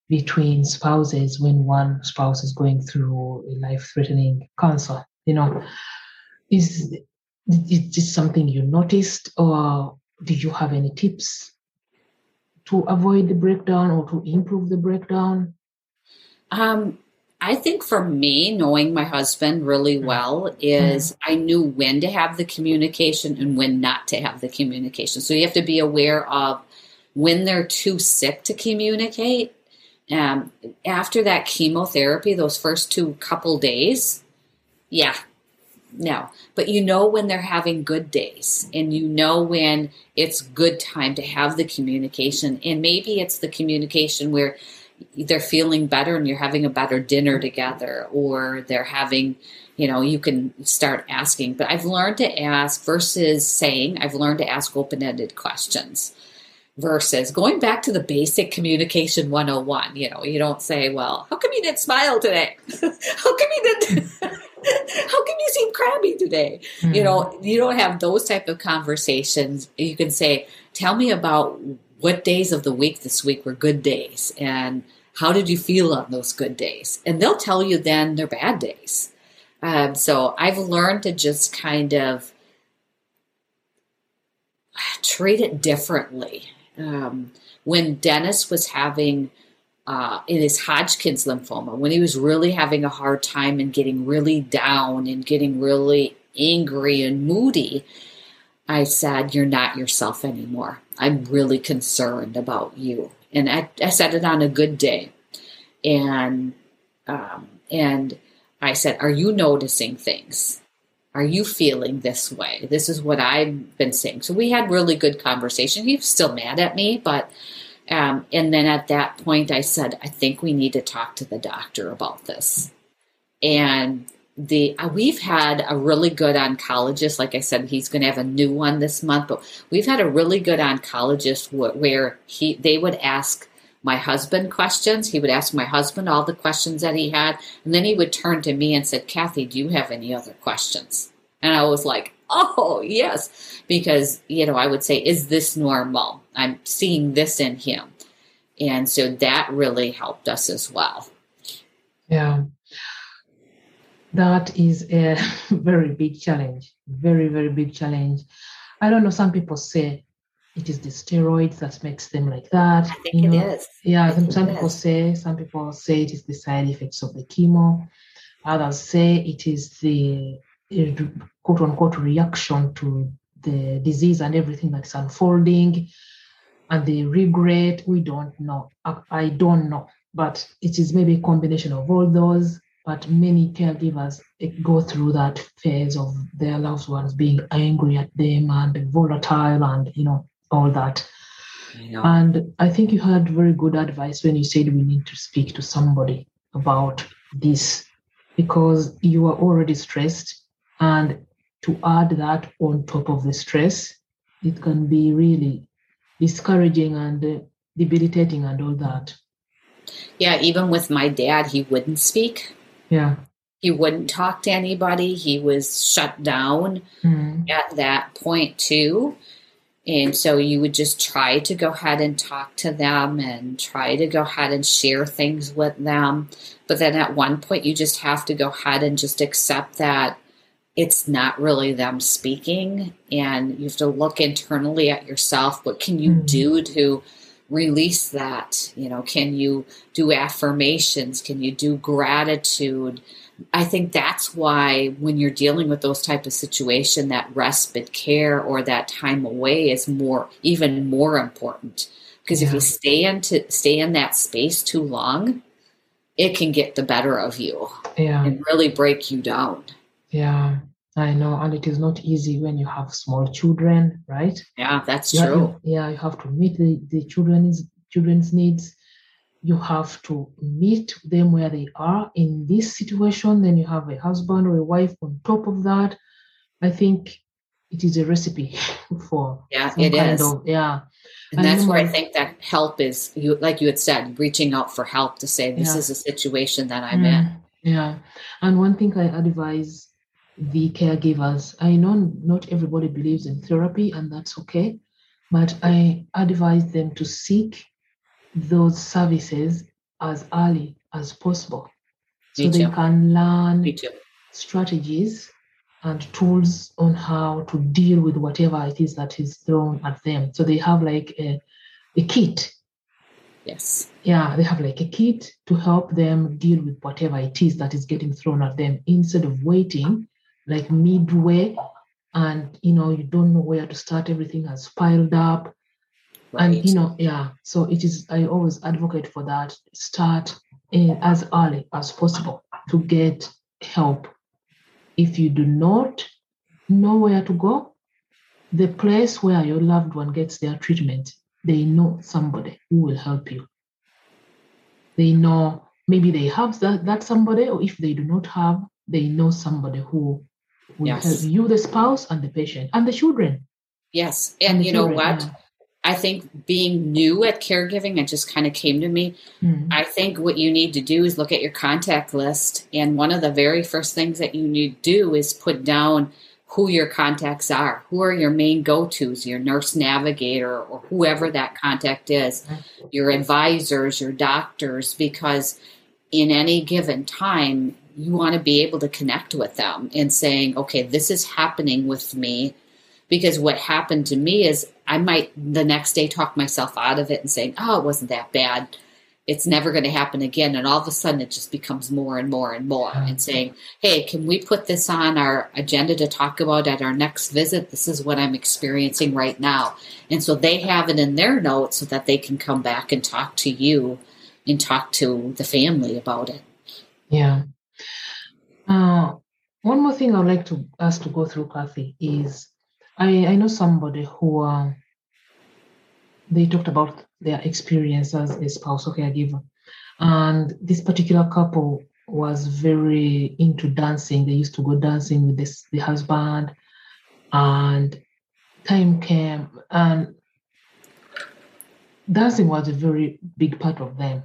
[0.07, 5.03] between spouses when one spouse is going through a life-threatening cancer.
[5.25, 5.49] You know,
[6.49, 6.95] is
[7.47, 11.51] is this something you noticed, or do you have any tips
[12.65, 15.53] to avoid the breakdown or to improve the breakdown?
[16.51, 16.97] Um,
[17.41, 22.37] I think for me, knowing my husband really well is I knew when to have
[22.37, 25.21] the communication and when not to have the communication.
[25.21, 26.61] So you have to be aware of
[27.13, 29.53] when they're too sick to communicate.
[30.09, 30.51] Um,
[30.85, 34.23] after that chemotherapy, those first two couple days,
[34.89, 35.15] yeah,
[35.97, 36.29] no.
[36.55, 41.15] But you know when they're having good days and you know when it's good time
[41.15, 42.59] to have the communication.
[42.63, 44.57] And maybe it's the communication where
[45.17, 49.35] they're feeling better and you're having a better dinner together or they're having
[49.77, 54.37] you know you can start asking but i've learned to ask versus saying i've learned
[54.37, 56.15] to ask open-ended questions
[56.77, 61.35] versus going back to the basic communication 101 you know you don't say well how
[61.35, 64.11] come you didn't smile today how come you didn't
[65.09, 66.93] how can you seem crabby today mm-hmm.
[66.93, 67.43] you know mm-hmm.
[67.43, 71.59] you don't have those type of conversations you can say tell me about
[71.99, 74.83] what days of the week this week were good days and
[75.19, 78.59] how did you feel on those good days and they'll tell you then their bad
[78.59, 79.11] days
[79.61, 82.33] um, so i've learned to just kind of
[85.01, 86.43] treat it differently
[86.77, 87.31] um,
[87.63, 89.29] when dennis was having
[89.87, 94.05] uh, in his hodgkin's lymphoma when he was really having a hard time and getting
[94.05, 97.85] really down and getting really angry and moody
[98.67, 100.79] I said, You're not yourself anymore.
[100.97, 103.11] I'm really concerned about you.
[103.31, 105.11] And I, I said it on a good day.
[105.83, 106.53] And
[107.07, 108.17] um, and
[108.61, 110.61] I said, Are you noticing things?
[111.13, 112.67] Are you feeling this way?
[112.69, 114.23] This is what I've been saying.
[114.23, 115.85] So we had really good conversation.
[115.85, 117.31] He's still mad at me, but
[117.89, 121.25] um, and then at that point I said, I think we need to talk to
[121.25, 122.71] the doctor about this.
[123.43, 124.07] And
[124.37, 127.19] the uh, we've had a really good oncologist.
[127.19, 130.01] Like i said he's going to have a new one this month but we've had
[130.01, 133.47] a really good oncologist wh- where he they would ask
[133.81, 135.11] my husband questions.
[135.11, 138.11] He would ask my husband all the questions that he had and then he would
[138.11, 141.13] turn to me and said kathy do you have any other questions
[141.45, 146.21] and i was like oh yes because you know i would say is this normal
[146.35, 147.93] i'm seeing this in him
[148.59, 151.07] and so that really helped us as well
[152.09, 152.43] yeah
[154.15, 155.17] that is a
[155.49, 158.21] very big challenge, very, very big challenge.
[158.81, 160.05] I don't know, some people say
[160.55, 162.85] it is the steroids that makes them like that.
[162.85, 163.37] I think you know?
[163.37, 163.67] it is.
[163.83, 164.79] Yeah, some, some people is.
[164.79, 167.87] say, some people say it is the side effects of the chemo.
[168.45, 170.39] Others say it is the
[170.71, 171.03] Uh,
[171.43, 173.11] quote unquote reaction to
[173.41, 175.87] the disease and everything that's unfolding
[176.69, 177.83] and the regret.
[177.85, 178.69] We don't know.
[178.83, 179.87] I, I don't know.
[180.13, 184.21] But it is maybe a combination of all those but many caregivers
[184.61, 189.91] go through that phase of their loved ones being angry at them and volatile and
[189.95, 191.05] you know all that
[192.03, 195.53] and i think you had very good advice when you said we need to speak
[195.53, 197.85] to somebody about this
[198.37, 200.44] because you are already stressed
[200.79, 201.25] and
[201.61, 203.93] to add that on top of the stress
[204.43, 205.67] it can be really
[206.19, 207.43] discouraging and
[207.77, 209.15] debilitating and all that
[210.19, 212.55] yeah even with my dad he wouldn't speak
[212.89, 213.15] yeah.
[213.59, 215.15] He wouldn't talk to anybody.
[215.15, 217.49] He was shut down mm.
[217.49, 219.17] at that point, too.
[219.87, 223.95] And so you would just try to go ahead and talk to them and try
[223.95, 226.29] to go ahead and share things with them.
[226.67, 230.17] But then at one point, you just have to go ahead and just accept that
[230.75, 232.93] it's not really them speaking.
[233.11, 235.65] And you have to look internally at yourself.
[235.65, 236.25] What can you mm.
[236.25, 237.03] do to
[237.49, 239.63] release that you know can you
[239.93, 242.99] do affirmations can you do gratitude
[243.53, 248.41] i think that's why when you're dealing with those type of situation that respite care
[248.41, 251.87] or that time away is more even more important
[252.23, 252.47] because yeah.
[252.47, 255.43] if you stay into stay in that space too long
[256.17, 258.25] it can get the better of you yeah.
[258.25, 259.63] and really break you down
[260.19, 260.59] yeah
[260.97, 264.41] I know, and it is not easy when you have small children, right?
[264.57, 265.47] Yeah, that's you true.
[265.47, 268.75] Have, yeah, you have to meet the, the children's children's needs.
[269.41, 273.41] You have to meet them where they are in this situation.
[273.41, 275.97] Then you have a husband or a wife on top of that.
[276.61, 277.17] I think
[277.69, 278.55] it is a recipe
[279.09, 280.21] for yeah, it is.
[280.21, 280.81] Of, yeah.
[281.33, 284.53] And, and that's where I think that help is you like you had said, reaching
[284.53, 285.79] out for help to say this yeah.
[285.79, 287.71] is a situation that I'm mm, in.
[287.73, 287.95] Yeah.
[288.41, 289.89] And one thing I advise
[290.37, 291.55] the caregivers.
[291.59, 294.79] I know not everybody believes in therapy, and that's okay,
[295.31, 297.65] but I advise them to seek
[298.35, 299.63] those services
[300.01, 301.69] as early as possible
[302.33, 303.75] so they can learn
[304.31, 305.31] strategies
[305.83, 310.33] and tools on how to deal with whatever it is that is thrown at them.
[310.33, 311.39] So they have like a,
[311.95, 312.51] a kit.
[313.45, 313.91] Yes.
[314.03, 317.73] Yeah, they have like a kit to help them deal with whatever it is that
[317.73, 320.07] is getting thrown at them instead of waiting
[320.47, 321.55] like midway
[322.13, 324.09] and you know you don't know where to start.
[324.09, 325.53] Everything has piled up.
[326.31, 326.45] Right.
[326.45, 327.29] and you know yeah.
[327.43, 329.55] So it is i always advocate for that.
[329.73, 330.35] Start
[330.71, 333.29] in, as early as possible to get
[333.61, 334.07] help.
[334.97, 336.07] If you do not
[336.69, 337.75] know where to go,
[338.53, 343.31] the place where your loved one gets their treatment, they know somebody who will help
[343.31, 343.47] you.
[344.97, 349.07] They know maybe they have that, that somebody, or if they do not have, they
[349.07, 350.23] know somebody who
[350.77, 351.03] will Yes.
[351.21, 353.47] help you, the spouse and the patient and the children.
[353.91, 354.35] Yes.
[354.41, 355.21] And And you know what?
[355.21, 355.29] yeah.
[355.87, 359.13] I think being new at caregiving, it just kind of came to me.
[359.43, 359.67] Mm.
[359.71, 362.67] I think what you need to do is look at your contact list.
[362.73, 366.11] And one of the very first things that you need to do is put down
[366.47, 367.83] who your contacts are.
[367.89, 372.47] Who are your main go tos, your nurse navigator, or whoever that contact is,
[372.91, 375.59] your advisors, your doctors, because
[376.11, 380.57] in any given time, you want to be able to connect with them and saying,
[380.57, 382.53] okay, this is happening with me.
[383.07, 387.11] Because what happened to me is I might the next day talk myself out of
[387.11, 388.75] it and saying, oh, it wasn't that bad
[389.27, 390.55] it's never going to happen again.
[390.55, 392.91] And all of a sudden, it just becomes more and more and more.
[392.93, 396.93] And saying, hey, can we put this on our agenda to talk about at our
[396.93, 397.71] next visit?
[397.71, 399.77] This is what I'm experiencing right now.
[400.11, 403.03] And so they have it in their notes so that they can come back and
[403.03, 403.97] talk to you
[404.47, 406.41] and talk to the family about it.
[407.09, 407.43] Yeah.
[408.67, 409.15] Uh,
[409.61, 412.49] one more thing I'd like to us to go through, Kathy, is
[412.97, 414.71] I, I know somebody who uh,
[416.29, 419.43] they talked about their experience as a spousal caregiver.
[419.99, 424.25] And this particular couple was very into dancing.
[424.25, 426.53] They used to go dancing with this the husband.
[427.31, 427.99] And
[428.63, 430.15] time came and
[432.11, 434.23] dancing was a very big part of them.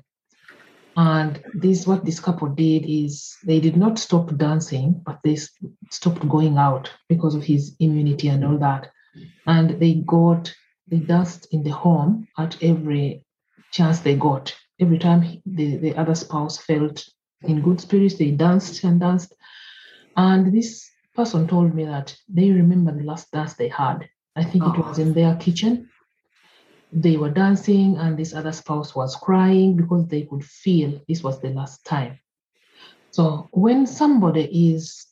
[0.97, 5.38] And this what this couple did is they did not stop dancing, but they
[5.91, 8.91] stopped going out because of his immunity and all that.
[9.47, 10.53] And they got
[10.88, 13.24] they danced in the home at every
[13.70, 14.55] chance they got.
[14.80, 17.05] Every time the, the other spouse felt
[17.43, 19.32] in good spirits, they danced and danced.
[20.16, 24.09] And this person told me that they remember the last dance they had.
[24.34, 24.88] I think it oh.
[24.88, 25.89] was in their kitchen
[26.93, 31.41] they were dancing and this other spouse was crying because they could feel this was
[31.41, 32.18] the last time.
[33.11, 35.07] So when somebody is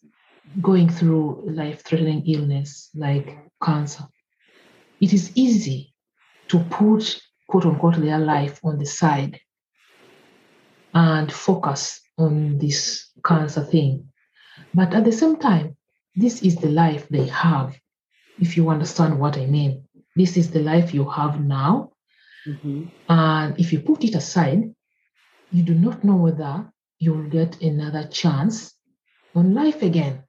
[0.60, 4.04] going through life threatening illness like cancer
[4.98, 5.92] it is easy
[6.48, 9.38] to put quote unquote their life on the side
[10.94, 14.08] and focus on this cancer thing.
[14.74, 15.76] But at the same time
[16.16, 17.78] this is the life they have
[18.40, 21.92] if you understand what i mean this is the life you have now.
[22.46, 22.84] Mm-hmm.
[23.08, 24.74] And if you put it aside,
[25.52, 28.74] you do not know whether you'll get another chance
[29.34, 30.24] on life again.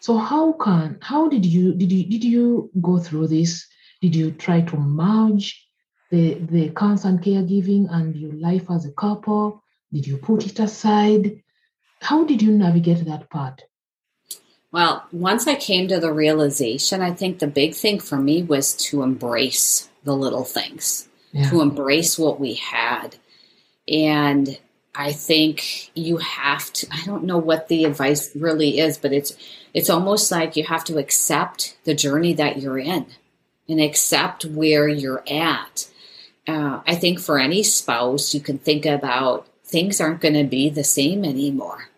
[0.00, 3.66] So how can how did you did you did you go through this?
[4.00, 5.66] Did you try to merge
[6.10, 9.62] the the cancer and caregiving and your life as a couple?
[9.92, 11.42] Did you put it aside?
[12.00, 13.62] How did you navigate that part?
[14.72, 18.74] Well, once I came to the realization, I think the big thing for me was
[18.74, 21.50] to embrace the little things, Yeah.
[21.50, 23.16] to embrace what we had.
[23.88, 24.58] And
[24.94, 29.36] I think you have to I don't know what the advice really is, but it's
[29.72, 33.06] it's almost like you have to accept the journey that you're in
[33.68, 35.88] and accept where you're at.
[36.46, 40.68] Uh, I think for any spouse, you can think about things aren't going to be
[40.68, 41.88] the same anymore.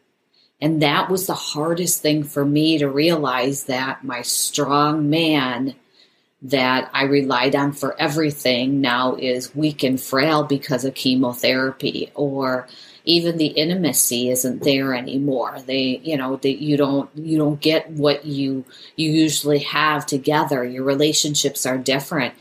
[0.62, 5.74] And that was the hardest thing for me to realize that my strong man
[6.42, 12.68] that I relied on for everything now is weak and frail because of chemotherapy or
[13.04, 15.58] even the intimacy isn't there anymore.
[15.66, 20.64] They you know that you don't you don't get what you you usually have together.
[20.64, 22.34] Your relationships are different.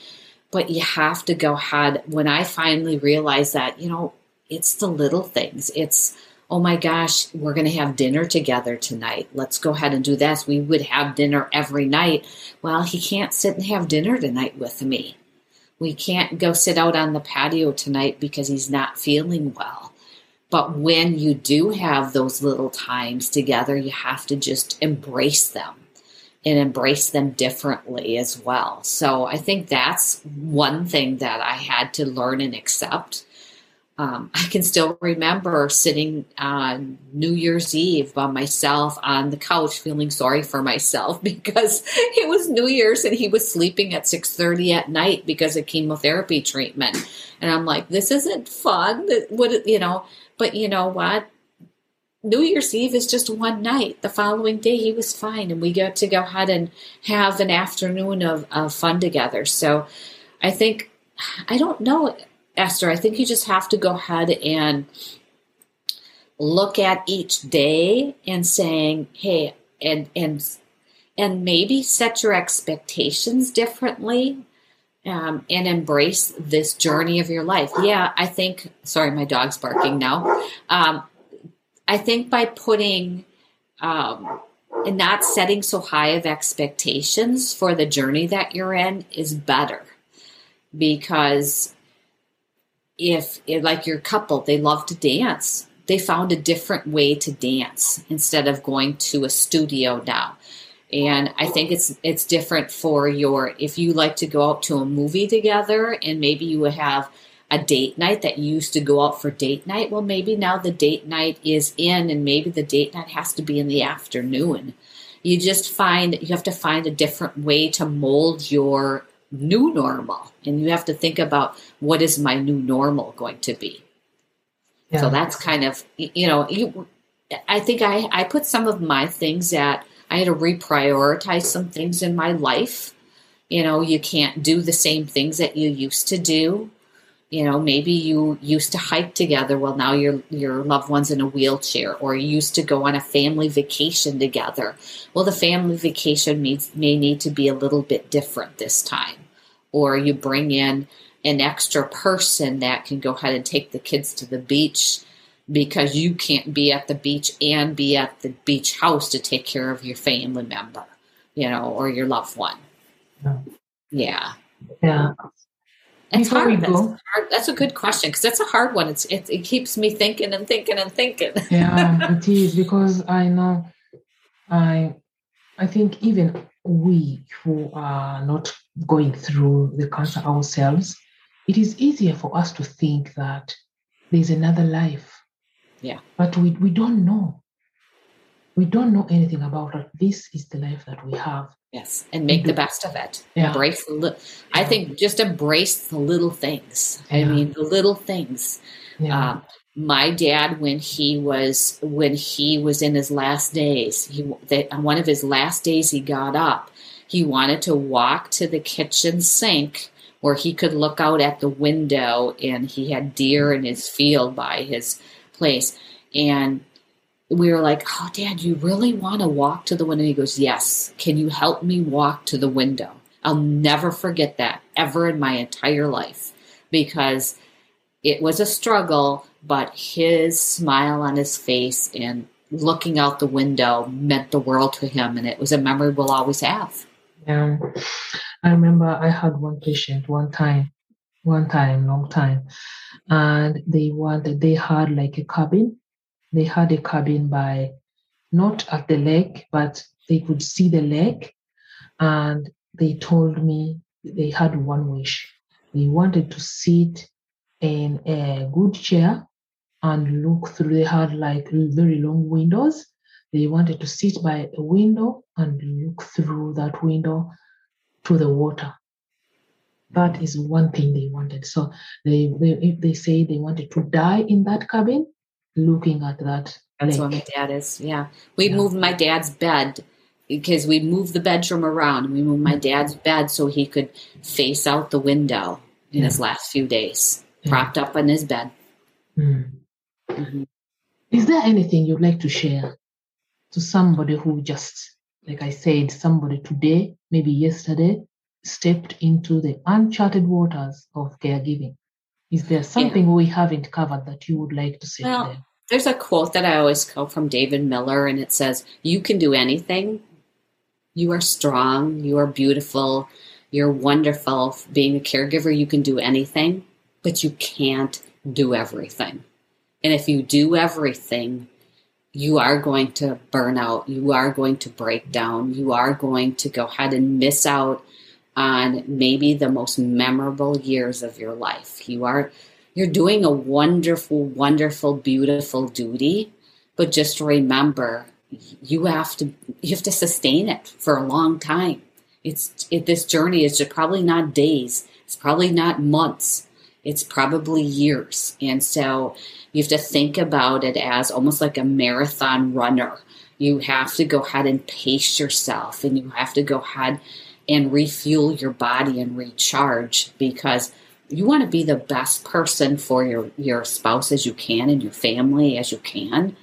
[0.51, 4.13] But you have to go ahead when i finally realized that you know
[4.47, 5.71] it's the little things.
[5.75, 6.15] It's
[6.51, 9.29] oh my gosh, we're going to have dinner together tonight.
[9.33, 10.45] Let's go ahead and do this.
[10.45, 12.27] We would have dinner every night.
[12.61, 15.15] Well, he can't sit and have dinner tonight with me.
[15.79, 19.93] We can't go sit out on the patio tonight because he's not feeling well.
[20.49, 25.75] But when you do have those little times together, you have to just embrace them
[26.43, 28.83] and embrace them differently as well.
[28.83, 33.25] So I think that's one thing that I had to learn and accept
[33.97, 39.79] um, I can still remember sitting on New Year's Eve by myself on the couch,
[39.79, 44.35] feeling sorry for myself because it was New Year's and he was sleeping at six
[44.35, 46.97] thirty at night because of chemotherapy treatment,
[47.41, 49.07] and I'm like, this isn't fun.
[49.29, 50.05] What you know?
[50.37, 51.27] But you know what?
[52.23, 54.01] New Year's Eve is just one night.
[54.01, 56.71] The following day, he was fine, and we got to go ahead and
[57.05, 59.43] have an afternoon of, of fun together.
[59.45, 59.87] So,
[60.41, 60.91] I think
[61.47, 62.15] I don't know
[62.57, 64.85] Esther, I think you just have to go ahead and
[66.37, 70.45] look at each day and saying, hey, and and
[71.17, 74.45] and maybe set your expectations differently
[75.05, 77.71] um, and embrace this journey of your life.
[77.81, 80.43] Yeah, I think, sorry, my dog's barking now.
[80.69, 81.03] Um,
[81.87, 83.25] I think by putting
[83.81, 84.39] um,
[84.85, 89.83] and not setting so high of expectations for the journey that you're in is better
[90.77, 91.75] because
[92.97, 98.03] if, like your couple, they love to dance, they found a different way to dance
[98.09, 100.37] instead of going to a studio now.
[100.93, 104.77] And i think it's it's different for your if you like to go out to
[104.77, 107.09] a movie together and maybe you have
[107.49, 110.57] a date night that you used to go out for date night well maybe now
[110.57, 113.83] the date night is in and maybe the date night has to be in the
[113.83, 114.73] afternoon.
[115.23, 120.31] You just find you have to find a different way to mold your new normal
[120.45, 123.83] and you have to think about what is my new normal going to be
[124.89, 124.99] yeah.
[124.99, 126.87] so that's kind of you know you
[127.47, 131.69] i think i i put some of my things at I had to reprioritize some
[131.69, 132.93] things in my life.
[133.49, 136.69] You know, you can't do the same things that you used to do.
[137.29, 139.57] You know, maybe you used to hike together.
[139.57, 142.95] Well, now your your loved one's in a wheelchair, or you used to go on
[142.95, 144.75] a family vacation together.
[145.13, 149.15] Well, the family vacation needs, may need to be a little bit different this time,
[149.71, 150.87] or you bring in
[151.23, 154.99] an extra person that can go ahead and take the kids to the beach
[155.51, 159.45] because you can't be at the beach and be at the beach house to take
[159.45, 160.85] care of your family member,
[161.35, 162.57] you know, or your loved one.
[163.91, 164.33] Yeah.
[164.81, 165.13] Yeah.
[166.13, 166.59] It's hard.
[166.59, 167.27] That's, hard.
[167.29, 168.89] That's a good question because that's a hard one.
[168.89, 171.31] It's it, it keeps me thinking and thinking and thinking.
[171.49, 173.65] yeah, it is because I know,
[174.49, 174.95] I,
[175.57, 178.53] I think even we who are not
[178.87, 180.97] going through the cancer ourselves,
[181.47, 183.55] it is easier for us to think that
[184.11, 185.21] there's another life
[185.81, 185.99] yeah.
[186.17, 187.41] But we, we don't know.
[188.55, 189.89] We don't know anything about it.
[189.93, 191.49] This is the life that we have.
[191.71, 192.05] Yes.
[192.11, 193.23] And make the best of it.
[193.33, 193.47] Yeah.
[193.47, 194.15] Embrace the li-
[194.53, 197.01] I think just embrace the little things.
[197.09, 197.17] Yeah.
[197.17, 198.61] I mean the little things.
[198.99, 199.31] Yeah.
[199.31, 204.29] Um, my dad when he was when he was in his last days he
[204.69, 206.69] on one of his last days he got up
[207.11, 209.91] he wanted to walk to the kitchen sink
[210.21, 214.33] where he could look out at the window and he had deer in his field
[214.33, 215.01] by his
[215.33, 215.77] place.
[216.15, 216.63] And
[217.29, 220.05] we were like, Oh, Dad, you really want to walk to the window?
[220.05, 220.93] He goes, Yes.
[220.97, 222.91] Can you help me walk to the window?
[223.25, 226.31] I'll never forget that ever in my entire life
[226.71, 227.37] because
[228.03, 233.87] it was a struggle, but his smile on his face and looking out the window
[233.87, 235.17] meant the world to him.
[235.17, 236.85] And it was a memory we'll always have.
[237.27, 237.57] Yeah.
[238.43, 240.71] I remember I had one patient one time,
[241.23, 242.47] one time, long time.
[243.09, 245.77] And they wanted they had like a cabin.
[246.33, 247.71] They had a cabin by
[248.31, 251.33] not at the lake but they could see the lake.
[251.99, 255.31] And they told me they had one wish.
[255.73, 257.07] They wanted to sit
[257.59, 259.27] in a good chair
[259.83, 260.73] and look through.
[260.73, 262.90] They had like very long windows
[263.33, 267.31] they wanted to sit by a window and look through that window
[268.03, 268.73] to the water
[269.93, 271.45] that is one thing they wanted.
[271.45, 271.71] So
[272.05, 275.07] they, they if they say they wanted to die in that cabin,
[275.55, 276.57] looking at that.
[276.79, 276.99] That's lake.
[276.99, 277.79] what my dad is.
[277.79, 278.55] Yeah, we yeah.
[278.55, 279.83] moved my dad's bed
[280.27, 282.11] because we moved the bedroom around.
[282.11, 283.89] We moved my dad's bed so he could
[284.23, 285.59] face out the window
[285.91, 286.05] in yeah.
[286.05, 287.49] his last few days, yeah.
[287.51, 288.49] propped up on his bed.
[289.17, 289.51] Mm.
[290.09, 290.43] Mm-hmm.
[291.11, 292.77] Is there anything you'd like to share
[293.51, 294.95] to somebody who just,
[295.27, 298.01] like I said, somebody today, maybe yesterday,
[298.43, 301.75] stepped into the uncharted waters of caregiving.
[302.31, 303.13] Is there something yeah.
[303.13, 305.39] we haven't covered that you would like to say well, today?
[305.69, 309.17] There's a quote that I always quote from David Miller, and it says, You can
[309.17, 310.01] do anything.
[310.93, 311.99] You are strong.
[312.01, 313.09] You are beautiful.
[313.51, 314.57] You're wonderful.
[314.71, 316.65] Being a caregiver, you can do anything,
[317.03, 319.23] but you can't do everything.
[319.83, 321.47] And if you do everything,
[322.13, 323.87] you are going to burn out.
[323.87, 325.53] You are going to break down.
[325.53, 327.83] You are going to go ahead and miss out
[328.35, 331.87] on maybe the most memorable years of your life.
[331.87, 332.31] You are
[332.73, 336.31] you're doing a wonderful, wonderful, beautiful duty,
[336.77, 338.05] but just remember
[338.61, 341.81] you have to you have to sustain it for a long time.
[342.23, 344.87] It's it, this journey is just probably not days.
[345.05, 346.47] It's probably not months.
[346.83, 348.35] It's probably years.
[348.41, 349.15] And so
[349.51, 352.99] you have to think about it as almost like a marathon runner.
[353.37, 356.99] You have to go ahead and pace yourself and you have to go ahead
[357.47, 360.71] and refuel your body and recharge because
[361.09, 364.81] you want to be the best person for your, your spouse as you can and
[364.81, 366.35] your family as you can.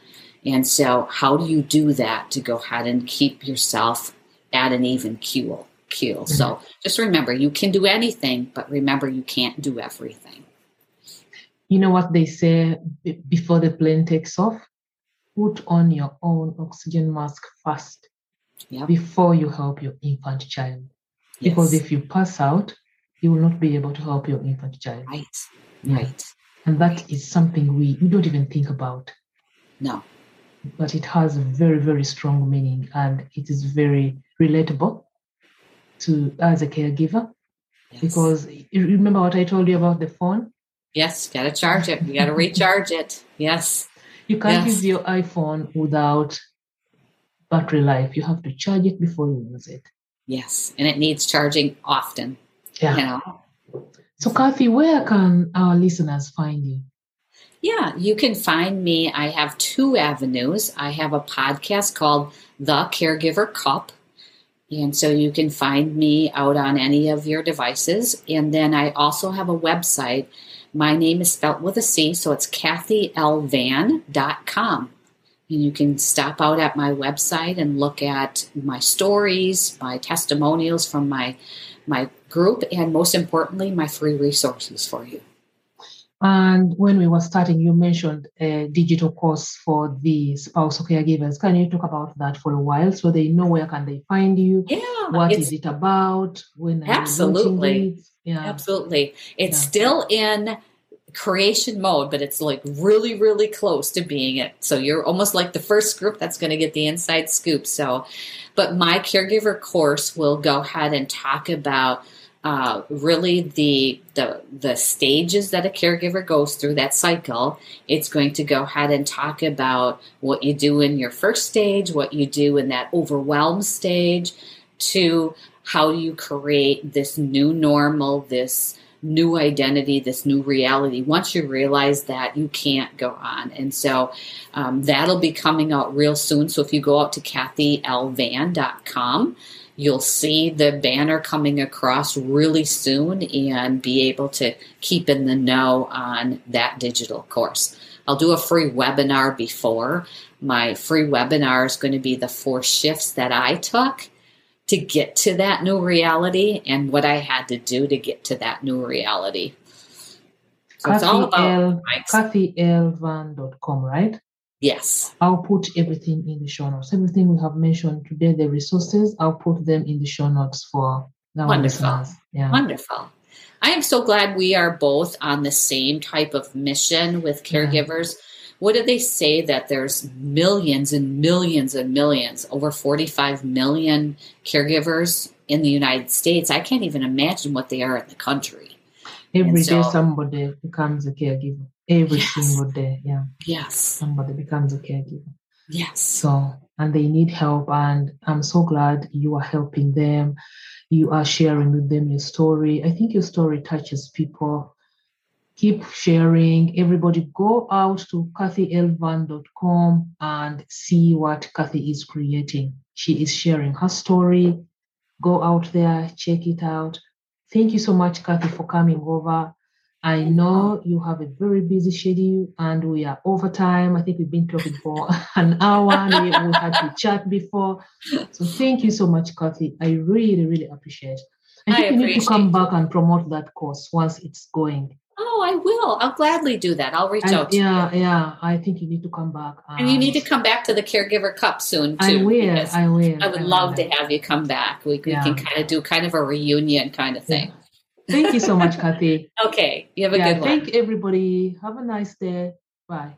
[0.45, 4.15] And so, how do you do that to go ahead and keep yourself
[4.53, 5.68] at an even keel?
[5.91, 6.25] Keel.
[6.25, 6.35] Mm-hmm.
[6.35, 10.45] So, just remember, you can do anything, but remember, you can't do everything.
[11.69, 12.79] You know what they say
[13.29, 14.61] before the plane takes off?
[15.37, 18.09] Put on your own oxygen mask first
[18.71, 18.89] yep.
[18.89, 20.85] before you help your infant child.
[21.41, 21.51] Yes.
[21.51, 22.75] Because if you pass out,
[23.21, 25.05] you will not be able to help your infant child.
[25.09, 25.25] Right.
[25.85, 26.25] Right.
[26.67, 29.13] And that is something we, we don't even think about.
[29.81, 30.03] No.
[30.77, 35.05] But it has a very, very strong meaning and it is very relatable
[36.01, 37.31] to as a caregiver.
[37.91, 38.01] Yes.
[38.01, 40.53] Because you remember what I told you about the phone?
[40.95, 42.03] Yes, gotta charge it.
[42.03, 43.23] You gotta recharge it.
[43.37, 43.89] Yes.
[44.27, 44.77] You can't yes.
[44.77, 46.39] use your iPhone without
[47.51, 48.17] battery life.
[48.17, 49.83] You have to charge it before you use it.
[50.27, 52.37] Yes, and it needs charging often.
[52.81, 52.97] Yeah.
[52.97, 53.43] You know?
[54.19, 56.81] So, Kathy, where can our listeners find you?
[57.63, 59.13] Yeah, you can find me.
[59.13, 60.73] I have two avenues.
[60.77, 63.93] I have a podcast called The Caregiver Cup.
[64.71, 68.23] And so you can find me out on any of your devices.
[68.29, 70.27] And then I also have a website.
[70.75, 74.91] My name is spelt with a C, so it's kathylynn.com.
[75.51, 80.91] And you can stop out at my website and look at my stories, my testimonials
[80.91, 81.37] from my
[81.87, 85.23] my group, and most importantly, my free resources for you.
[86.21, 91.41] And when we were starting, you mentioned a digital course for the spousal caregivers.
[91.41, 94.39] Can you talk about that for a while so they know where can they find
[94.39, 94.65] you?
[94.69, 95.11] Yeah.
[95.11, 96.43] What is it about?
[96.57, 97.99] When absolutely.
[98.25, 98.41] Yeah.
[98.41, 99.15] Absolutely.
[99.37, 99.69] It's yeah.
[99.69, 100.59] still in
[101.15, 104.55] creation mode, but it's like really, really close to being it.
[104.61, 107.67] So you're almost like the first group that's going to get the inside scoop.
[107.67, 108.07] So,
[108.55, 112.05] but my caregiver course will go ahead and talk about
[112.45, 117.59] uh, really the the the stages that a caregiver goes through that cycle.
[117.89, 121.91] It's going to go ahead and talk about what you do in your first stage,
[121.91, 124.33] what you do in that overwhelmed stage,
[124.79, 125.35] to
[125.65, 131.03] how you create this new normal, this new identity, this new reality.
[131.03, 133.51] Once you realize that, you can't go on.
[133.53, 134.13] And so
[134.55, 136.49] um, that'll be coming out real soon.
[136.49, 139.37] So if you go out to kathylynn.com,
[139.79, 145.37] you'll see the banner coming across really soon and be able to keep in the
[145.37, 147.79] know on that digital course.
[148.09, 150.05] I'll do a free webinar before.
[150.41, 154.11] My free webinar is going to be the four shifts that I took
[154.67, 158.35] to get to that new reality and what I had to do to get to
[158.39, 159.55] that new reality.
[160.79, 164.21] So Kathy it's all about kathylynn.com, right?
[164.61, 165.15] Yes.
[165.21, 166.93] I'll put everything in the show notes.
[166.93, 171.09] Everything we have mentioned today, the resources, I'll put them in the show notes for
[171.35, 171.47] now.
[171.47, 172.05] Wonderful.
[172.33, 172.51] Yeah.
[172.51, 173.11] Wonderful.
[173.63, 178.15] I am so glad we are both on the same type of mission with caregivers.
[178.15, 178.23] Yeah
[178.59, 185.33] what do they say that there's millions and millions and millions, over 45 million caregivers
[185.47, 186.51] in the United States?
[186.51, 188.77] I can't even imagine what they are in the country.
[189.35, 191.67] Every so, day somebody becomes a caregiver.
[191.89, 192.35] Every yes.
[192.35, 193.25] single day, yeah.
[193.47, 193.75] Yes.
[193.77, 195.33] Somebody becomes a caregiver.
[195.71, 196.01] Yes.
[196.01, 200.35] So, and they need help, and I'm so glad you are helping them.
[200.91, 202.85] You are sharing with them your story.
[202.85, 204.75] I think your story touches people
[205.59, 206.79] keep sharing.
[206.79, 212.75] Everybody go out to kathylynn.com and see what Kathy is creating.
[212.95, 214.57] She is sharing her story.
[215.21, 217.01] Go out there, check it out.
[217.53, 219.53] Thank you so much, Kathy, for coming over.
[220.09, 223.95] I know you have a very busy schedule and we are over time.
[223.95, 225.07] I think we've been talking for
[225.37, 227.85] an hour and we, we had to chat before.
[228.31, 229.77] So thank you so much, Kathy.
[229.83, 231.21] I really, really appreciate it.
[231.67, 234.99] I think I you need to come back and promote that course once it's going.
[235.21, 235.99] Oh, I will.
[236.01, 236.95] I'll gladly do that.
[236.95, 237.53] I'll reach out.
[237.53, 238.01] yeah, you.
[238.01, 238.09] yeah.
[238.09, 238.37] Yeah.
[238.41, 239.57] I think you need to come back.
[239.69, 242.21] Um, and you need to come back to the Caregiver Cup soon too.
[242.21, 242.67] I will.
[242.73, 243.23] I will.
[243.23, 244.87] I would I love to have you come back.
[244.87, 245.23] We, yeah.
[245.23, 247.53] we, can kind of do kind of a reunion kind of thing.
[248.09, 249.31] Thank you so much, Kathy.
[249.47, 249.91] okay.
[249.95, 250.49] You have a yeah, good one.
[250.49, 251.57] Thank everybody.
[251.61, 252.53] Have a nice day.
[252.89, 253.17] Bye.